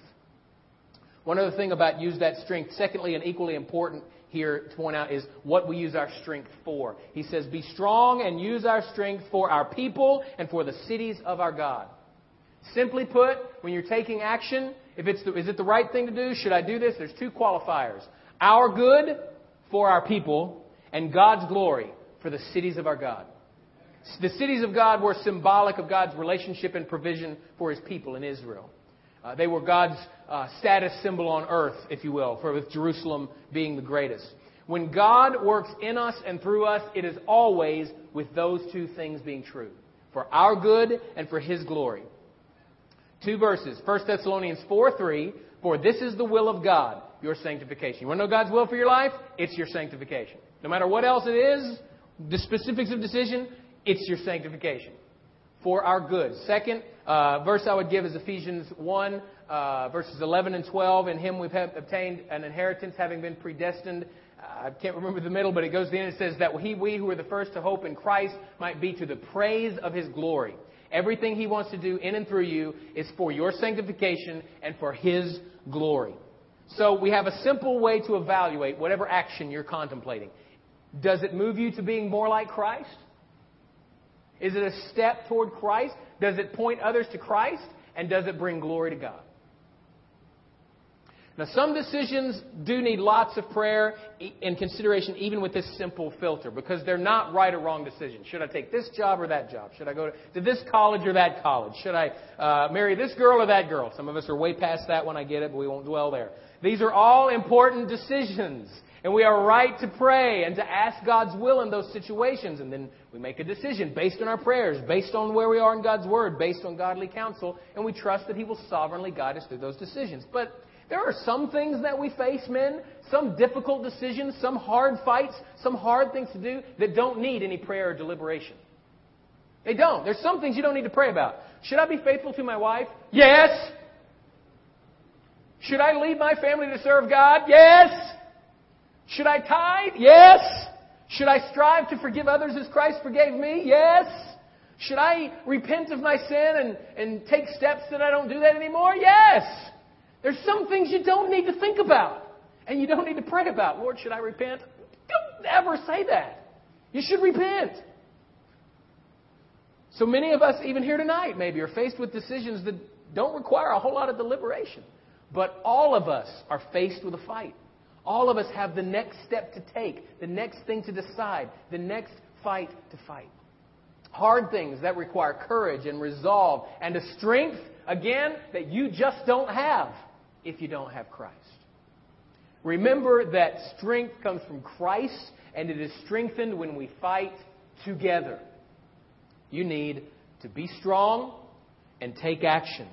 One 1.23 1.39
other 1.39 1.55
thing 1.55 1.71
about 1.71 1.99
use 1.99 2.19
that 2.19 2.37
strength, 2.43 2.71
secondly, 2.73 3.15
and 3.15 3.25
equally 3.25 3.55
important 3.55 4.03
here 4.29 4.67
to 4.69 4.75
point 4.75 4.95
out, 4.95 5.11
is 5.11 5.23
what 5.43 5.67
we 5.67 5.77
use 5.77 5.95
our 5.95 6.09
strength 6.21 6.49
for. 6.63 6.95
He 7.13 7.23
says, 7.23 7.47
Be 7.47 7.63
strong 7.73 8.21
and 8.21 8.39
use 8.39 8.63
our 8.63 8.83
strength 8.91 9.23
for 9.31 9.49
our 9.49 9.65
people 9.65 10.23
and 10.37 10.47
for 10.49 10.63
the 10.63 10.73
cities 10.87 11.17
of 11.25 11.39
our 11.39 11.51
God. 11.51 11.87
Simply 12.73 13.05
put, 13.05 13.37
when 13.61 13.73
you're 13.73 13.83
taking 13.83 14.21
action, 14.21 14.73
if 14.97 15.07
it's 15.07 15.23
the, 15.23 15.33
is 15.35 15.47
it 15.47 15.57
the 15.57 15.63
right 15.63 15.91
thing 15.91 16.07
to 16.07 16.11
do? 16.11 16.33
Should 16.35 16.51
I 16.51 16.61
do 16.61 16.79
this? 16.79 16.95
There's 16.97 17.13
two 17.19 17.31
qualifiers. 17.31 18.01
Our 18.41 18.73
good 18.73 19.17
for 19.71 19.89
our 19.89 20.05
people 20.05 20.65
and 20.91 21.11
God's 21.13 21.47
glory 21.47 21.91
for 22.21 22.29
the 22.29 22.39
cities 22.53 22.77
of 22.77 22.87
our 22.87 22.95
God. 22.95 23.25
The 24.21 24.29
cities 24.29 24.63
of 24.63 24.73
God 24.73 25.01
were 25.01 25.15
symbolic 25.23 25.77
of 25.77 25.89
God's 25.89 26.15
relationship 26.15 26.75
and 26.75 26.87
provision 26.87 27.37
for 27.57 27.71
his 27.71 27.79
people 27.81 28.15
in 28.15 28.23
Israel. 28.23 28.69
Uh, 29.23 29.33
they 29.33 29.47
were 29.47 29.61
God's 29.61 29.97
uh, 30.29 30.47
status 30.59 30.93
symbol 31.01 31.27
on 31.27 31.47
earth, 31.49 31.75
if 31.89 32.03
you 32.03 32.11
will, 32.11 32.37
for 32.41 32.53
with 32.53 32.69
Jerusalem 32.69 33.29
being 33.51 33.75
the 33.75 33.81
greatest. 33.81 34.25
When 34.67 34.91
God 34.91 35.43
works 35.43 35.69
in 35.81 35.97
us 35.97 36.15
and 36.25 36.41
through 36.41 36.65
us, 36.65 36.81
it 36.95 37.05
is 37.05 37.17
always 37.27 37.87
with 38.13 38.33
those 38.35 38.61
two 38.71 38.87
things 38.95 39.21
being 39.21 39.43
true 39.43 39.71
for 40.13 40.33
our 40.33 40.55
good 40.55 41.01
and 41.15 41.27
for 41.27 41.39
his 41.39 41.63
glory. 41.65 42.03
Two 43.25 43.37
verses 43.39 43.81
1 43.83 44.01
Thessalonians 44.05 44.59
4 44.69 44.97
3 44.97 45.33
For 45.63 45.79
this 45.79 45.95
is 45.95 46.15
the 46.15 46.23
will 46.23 46.47
of 46.47 46.63
God, 46.63 47.01
your 47.23 47.33
sanctification. 47.33 48.01
You 48.01 48.07
want 48.07 48.19
to 48.19 48.25
know 48.25 48.29
God's 48.29 48.51
will 48.51 48.67
for 48.67 48.75
your 48.75 48.85
life? 48.85 49.11
It's 49.39 49.57
your 49.57 49.65
sanctification. 49.65 50.37
No 50.61 50.69
matter 50.69 50.87
what 50.87 51.03
else 51.03 51.23
it 51.25 51.31
is, 51.31 51.79
the 52.29 52.37
specifics 52.37 52.91
of 52.91 53.01
decision, 53.01 53.47
it's 53.83 54.07
your 54.07 54.19
sanctification 54.19 54.93
for 55.63 55.83
our 55.83 56.07
good. 56.07 56.33
Second 56.45 56.83
uh, 57.07 57.43
verse 57.43 57.63
I 57.67 57.73
would 57.73 57.89
give 57.89 58.05
is 58.05 58.13
Ephesians 58.13 58.67
1, 58.77 59.21
uh, 59.49 59.89
verses 59.89 60.21
11 60.21 60.53
and 60.53 60.63
12. 60.63 61.07
In 61.07 61.17
him 61.17 61.39
we've 61.39 61.51
obtained 61.51 62.21
an 62.29 62.43
inheritance, 62.43 62.93
having 62.95 63.21
been 63.21 63.35
predestined. 63.35 64.05
I 64.39 64.69
can't 64.69 64.95
remember 64.95 65.19
the 65.19 65.31
middle, 65.31 65.51
but 65.51 65.63
it 65.63 65.69
goes 65.69 65.87
to 65.87 65.91
the 65.91 65.97
end. 65.97 66.13
It 66.13 66.19
says 66.19 66.35
that 66.37 66.51
he, 66.59 66.75
we 66.75 66.97
who 66.97 67.09
are 67.09 67.15
the 67.15 67.23
first 67.23 67.53
to 67.53 67.61
hope 67.61 67.85
in 67.85 67.95
Christ 67.95 68.35
might 68.59 68.79
be 68.79 68.93
to 68.93 69.07
the 69.07 69.15
praise 69.15 69.75
of 69.81 69.93
his 69.93 70.07
glory. 70.09 70.53
Everything 70.91 71.35
he 71.35 71.47
wants 71.47 71.71
to 71.71 71.77
do 71.77 71.97
in 71.97 72.15
and 72.15 72.27
through 72.27 72.43
you 72.43 72.75
is 72.95 73.07
for 73.17 73.31
your 73.31 73.51
sanctification 73.51 74.43
and 74.61 74.75
for 74.79 74.93
his 74.93 75.39
glory. 75.71 76.13
So 76.77 76.99
we 76.99 77.11
have 77.11 77.27
a 77.27 77.37
simple 77.43 77.79
way 77.79 77.99
to 78.01 78.15
evaluate 78.15 78.77
whatever 78.77 79.07
action 79.07 79.51
you're 79.51 79.63
contemplating. 79.63 80.29
Does 81.01 81.23
it 81.23 81.33
move 81.33 81.57
you 81.57 81.71
to 81.71 81.81
being 81.81 82.09
more 82.09 82.27
like 82.27 82.47
Christ? 82.47 82.89
Is 84.39 84.55
it 84.55 84.63
a 84.63 84.89
step 84.91 85.27
toward 85.27 85.51
Christ? 85.53 85.93
Does 86.19 86.37
it 86.37 86.53
point 86.53 86.79
others 86.79 87.05
to 87.11 87.17
Christ? 87.17 87.63
And 87.95 88.09
does 88.09 88.27
it 88.27 88.37
bring 88.37 88.59
glory 88.59 88.89
to 88.91 88.95
God? 88.95 89.21
Now, 91.37 91.45
some 91.53 91.73
decisions 91.73 92.41
do 92.63 92.81
need 92.81 92.99
lots 92.99 93.37
of 93.37 93.49
prayer 93.49 93.95
and 94.41 94.57
consideration, 94.57 95.17
even 95.17 95.41
with 95.41 95.53
this 95.53 95.69
simple 95.77 96.13
filter, 96.17 96.49
because 96.49 96.85
they're 96.85 96.97
not 96.97 97.33
right 97.33 97.53
or 97.53 97.59
wrong 97.59 97.83
decisions. 97.83 98.25
Should 98.27 98.41
I 98.41 98.47
take 98.47 98.71
this 98.71 98.89
job 98.95 99.19
or 99.19 99.27
that 99.27 99.51
job? 99.51 99.71
Should 99.77 99.89
I 99.89 99.93
go 99.93 100.11
to, 100.33 100.41
this 100.41 100.59
college 100.71 101.05
or 101.05 101.11
that 101.11 101.43
college? 101.43 101.73
Should 101.83 101.93
I 101.93 102.11
uh, 102.39 102.69
marry 102.71 102.95
this 102.95 103.13
girl 103.15 103.41
or 103.41 103.47
that 103.47 103.67
girl? 103.67 103.91
Some 103.97 104.07
of 104.07 104.15
us 104.15 104.29
are 104.29 104.35
way 104.35 104.53
past 104.53 104.83
that 104.87 105.05
when 105.05 105.17
I 105.17 105.25
get 105.25 105.43
it, 105.43 105.51
but 105.51 105.57
we 105.57 105.67
won't 105.67 105.85
dwell 105.85 106.09
there. 106.09 106.31
These 106.63 106.81
are 106.81 106.93
all 106.93 107.27
important 107.27 107.89
decisions. 107.89 108.69
And 109.03 109.13
we 109.13 109.23
are 109.23 109.45
right 109.45 109.77
to 109.81 109.87
pray 109.87 110.45
and 110.45 110.55
to 110.55 110.63
ask 110.67 111.05
God's 111.05 111.39
will 111.39 111.61
in 111.61 111.69
those 111.69 111.91
situations. 111.93 112.59
And 112.59 112.73
then 112.73 112.89
we 113.11 113.19
make 113.19 113.39
a 113.39 113.43
decision 113.43 113.93
based 113.93 114.21
on 114.21 114.27
our 114.27 114.37
prayers, 114.37 114.81
based 114.87 115.13
on 115.13 115.35
where 115.35 115.47
we 115.49 115.59
are 115.59 115.75
in 115.75 115.83
God's 115.83 116.07
Word, 116.07 116.39
based 116.39 116.65
on 116.65 116.75
godly 116.75 117.07
counsel, 117.07 117.59
and 117.75 117.85
we 117.85 117.91
trust 117.91 118.25
that 118.27 118.37
He 118.37 118.45
will 118.45 118.59
sovereignly 118.67 119.11
guide 119.11 119.37
us 119.37 119.45
through 119.47 119.59
those 119.59 119.75
decisions. 119.75 120.23
But 120.33 120.59
there 120.89 120.99
are 120.99 121.13
some 121.23 121.49
things 121.49 121.81
that 121.81 121.97
we 121.97 122.09
face, 122.11 122.41
men, 122.47 122.81
some 123.09 123.35
difficult 123.35 123.83
decisions, 123.83 124.35
some 124.39 124.55
hard 124.55 124.95
fights, 125.03 125.33
some 125.61 125.75
hard 125.75 126.11
things 126.11 126.29
to 126.33 126.39
do 126.39 126.61
that 126.79 126.95
don't 126.95 127.19
need 127.19 127.41
any 127.41 127.57
prayer 127.57 127.89
or 127.89 127.93
deliberation. 127.95 128.55
They 129.63 129.73
don't. 129.73 130.03
There's 130.03 130.19
some 130.19 130.41
things 130.41 130.55
you 130.55 130.61
don't 130.61 130.75
need 130.75 130.83
to 130.83 130.91
pray 130.91 131.09
about. 131.09 131.37
Should 131.63 131.79
I 131.79 131.87
be 131.87 131.97
faithful 131.97 132.33
to 132.33 132.43
my 132.43 132.55
wife? 132.55 132.87
Yes. 133.11 133.49
Should 135.61 135.79
I 135.79 135.99
lead 135.99 136.19
my 136.19 136.35
family 136.35 136.67
to 136.67 136.77
serve 136.83 137.09
God? 137.09 137.41
Yes. 137.47 137.89
Should 139.07 139.25
I 139.25 139.39
tithe? 139.39 139.93
Yes. 139.97 140.39
Should 141.07 141.27
I 141.27 141.49
strive 141.51 141.89
to 141.89 141.97
forgive 141.97 142.27
others 142.27 142.55
as 142.59 142.67
Christ 142.71 142.99
forgave 143.01 143.33
me? 143.33 143.63
Yes. 143.65 144.05
Should 144.77 144.99
I 144.99 145.33
repent 145.47 145.91
of 145.91 145.99
my 145.99 146.17
sin 146.17 146.53
and, 146.57 146.77
and 146.97 147.27
take 147.27 147.47
steps 147.49 147.83
that 147.89 148.01
I 148.01 148.11
don't 148.11 148.27
do 148.27 148.39
that 148.41 148.55
anymore? 148.55 148.95
Yes. 148.95 149.43
There's 150.25 150.39
some 150.43 150.67
things 150.67 150.89
you 150.89 151.03
don't 151.03 151.29
need 151.29 151.45
to 151.45 151.53
think 151.59 151.77
about 151.77 152.23
and 152.65 152.81
you 152.81 152.87
don't 152.87 153.05
need 153.05 153.17
to 153.17 153.21
pray 153.21 153.47
about. 153.47 153.77
Lord, 153.77 153.99
should 153.99 154.11
I 154.11 154.17
repent? 154.17 154.59
Don't 155.07 155.45
ever 155.45 155.77
say 155.85 156.03
that. 156.07 156.47
You 156.93 157.03
should 157.05 157.21
repent. 157.21 157.73
So 159.99 160.07
many 160.07 160.31
of 160.31 160.41
us, 160.41 160.55
even 160.65 160.81
here 160.81 160.97
tonight, 160.97 161.37
maybe, 161.37 161.59
are 161.59 161.67
faced 161.67 161.99
with 161.99 162.11
decisions 162.11 162.65
that 162.65 162.73
don't 163.13 163.35
require 163.35 163.69
a 163.69 163.79
whole 163.79 163.93
lot 163.93 164.09
of 164.09 164.17
deliberation. 164.17 164.83
But 165.31 165.61
all 165.63 165.93
of 165.93 166.09
us 166.09 166.27
are 166.49 166.61
faced 166.73 167.05
with 167.05 167.13
a 167.13 167.23
fight. 167.27 167.53
All 168.03 168.27
of 168.27 168.37
us 168.37 168.51
have 168.55 168.73
the 168.73 168.81
next 168.81 169.17
step 169.27 169.53
to 169.53 169.61
take, 169.75 170.19
the 170.19 170.25
next 170.25 170.57
thing 170.65 170.81
to 170.85 170.91
decide, 170.91 171.51
the 171.69 171.77
next 171.77 172.13
fight 172.43 172.71
to 172.89 172.97
fight. 173.05 173.29
Hard 174.09 174.49
things 174.49 174.81
that 174.81 174.97
require 174.97 175.35
courage 175.47 175.85
and 175.85 176.01
resolve 176.01 176.67
and 176.81 176.95
a 176.95 177.13
strength, 177.13 177.59
again, 177.85 178.37
that 178.53 178.71
you 178.71 178.89
just 178.89 179.17
don't 179.27 179.53
have 179.53 179.93
if 180.45 180.61
you 180.61 180.67
don't 180.67 180.91
have 180.93 181.09
Christ. 181.11 181.35
Remember 182.63 183.29
that 183.31 183.53
strength 183.77 184.13
comes 184.23 184.41
from 184.47 184.61
Christ 184.61 185.31
and 185.53 185.69
it 185.69 185.79
is 185.79 185.91
strengthened 186.05 186.57
when 186.57 186.75
we 186.75 186.89
fight 187.01 187.33
together. 187.83 188.39
You 189.51 189.63
need 189.63 190.03
to 190.41 190.49
be 190.49 190.67
strong 190.79 191.33
and 192.01 192.15
take 192.21 192.43
action. 192.43 192.87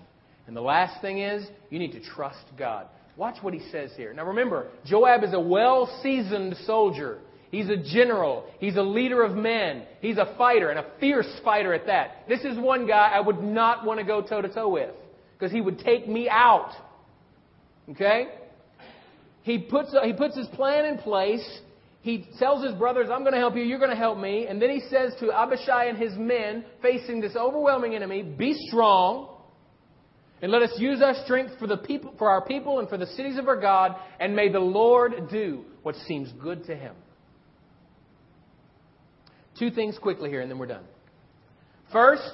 And 0.47 0.57
the 0.57 0.61
last 0.61 1.01
thing 1.01 1.21
is, 1.21 1.47
you 1.71 1.79
need 1.79 1.93
to 1.93 2.01
trust 2.01 2.45
God. 2.59 2.87
Watch 3.17 3.43
what 3.43 3.55
he 3.55 3.61
says 3.71 3.91
here. 3.97 4.13
Now 4.13 4.27
remember, 4.27 4.69
Joab 4.87 5.23
is 5.23 5.35
a 5.35 5.41
well 5.41 6.01
seasoned 6.03 6.57
soldier. 6.67 7.19
He's 7.51 7.69
a 7.69 7.77
general. 7.77 8.47
He's 8.59 8.77
a 8.77 8.83
leader 8.83 9.23
of 9.23 9.37
men. 9.37 9.83
He's 10.01 10.17
a 10.17 10.35
fighter, 10.39 10.71
and 10.71 10.79
a 10.79 10.87
fierce 10.99 11.31
fighter 11.45 11.75
at 11.75 11.87
that. 11.87 12.25
This 12.27 12.41
is 12.41 12.59
one 12.59 12.87
guy 12.87 13.11
I 13.15 13.21
would 13.21 13.43
not 13.43 13.85
want 13.85 14.01
to 14.01 14.07
go 14.07 14.23
toe 14.23 14.41
to 14.41 14.49
toe 14.49 14.71
with 14.71 14.95
because 15.39 15.53
he 15.53 15.61
would 15.61 15.79
take 15.81 16.09
me 16.09 16.31
out. 16.31 16.71
Okay? 17.91 18.29
He 19.43 19.59
puts, 19.59 19.95
he 20.05 20.13
puts 20.13 20.37
his 20.37 20.47
plan 20.49 20.85
in 20.87 20.99
place. 20.99 21.61
He 22.03 22.27
tells 22.39 22.65
his 22.65 22.75
brothers, 22.75 23.09
I'm 23.13 23.21
going 23.21 23.33
to 23.33 23.39
help 23.39 23.55
you, 23.55 23.63
you're 23.63 23.79
going 23.79 23.91
to 23.91 23.97
help 23.97 24.19
me. 24.19 24.47
And 24.47 24.61
then 24.61 24.71
he 24.71 24.81
says 24.89 25.15
to 25.21 25.33
Abishai 25.33 25.87
and 25.87 25.99
his 25.99 26.13
men, 26.15 26.65
facing 26.81 27.21
this 27.21 27.37
overwhelming 27.37 27.95
enemy, 27.95 28.23
Be 28.23 28.55
strong. 28.69 29.29
And 30.41 30.51
let 30.51 30.63
us 30.63 30.73
use 30.77 31.01
our 31.01 31.15
strength 31.25 31.53
for, 31.61 31.69
the 31.69 31.77
people, 31.77 32.15
for 32.19 32.29
our 32.29 32.45
people 32.45 32.81
and 32.81 32.89
for 32.89 32.99
the 32.99 33.07
cities 33.07 33.39
of 33.39 33.47
our 33.47 33.61
God, 33.61 33.95
and 34.19 34.35
may 34.35 34.51
the 34.51 34.59
Lord 34.59 35.29
do 35.31 35.65
what 35.85 35.95
seems 35.95 36.33
good 36.43 36.65
to 36.67 36.75
him. 36.75 36.97
Two 39.57 39.71
things 39.71 39.97
quickly 39.99 40.31
here, 40.31 40.41
and 40.41 40.51
then 40.51 40.59
we're 40.59 40.67
done. 40.67 40.85
First, 41.93 42.29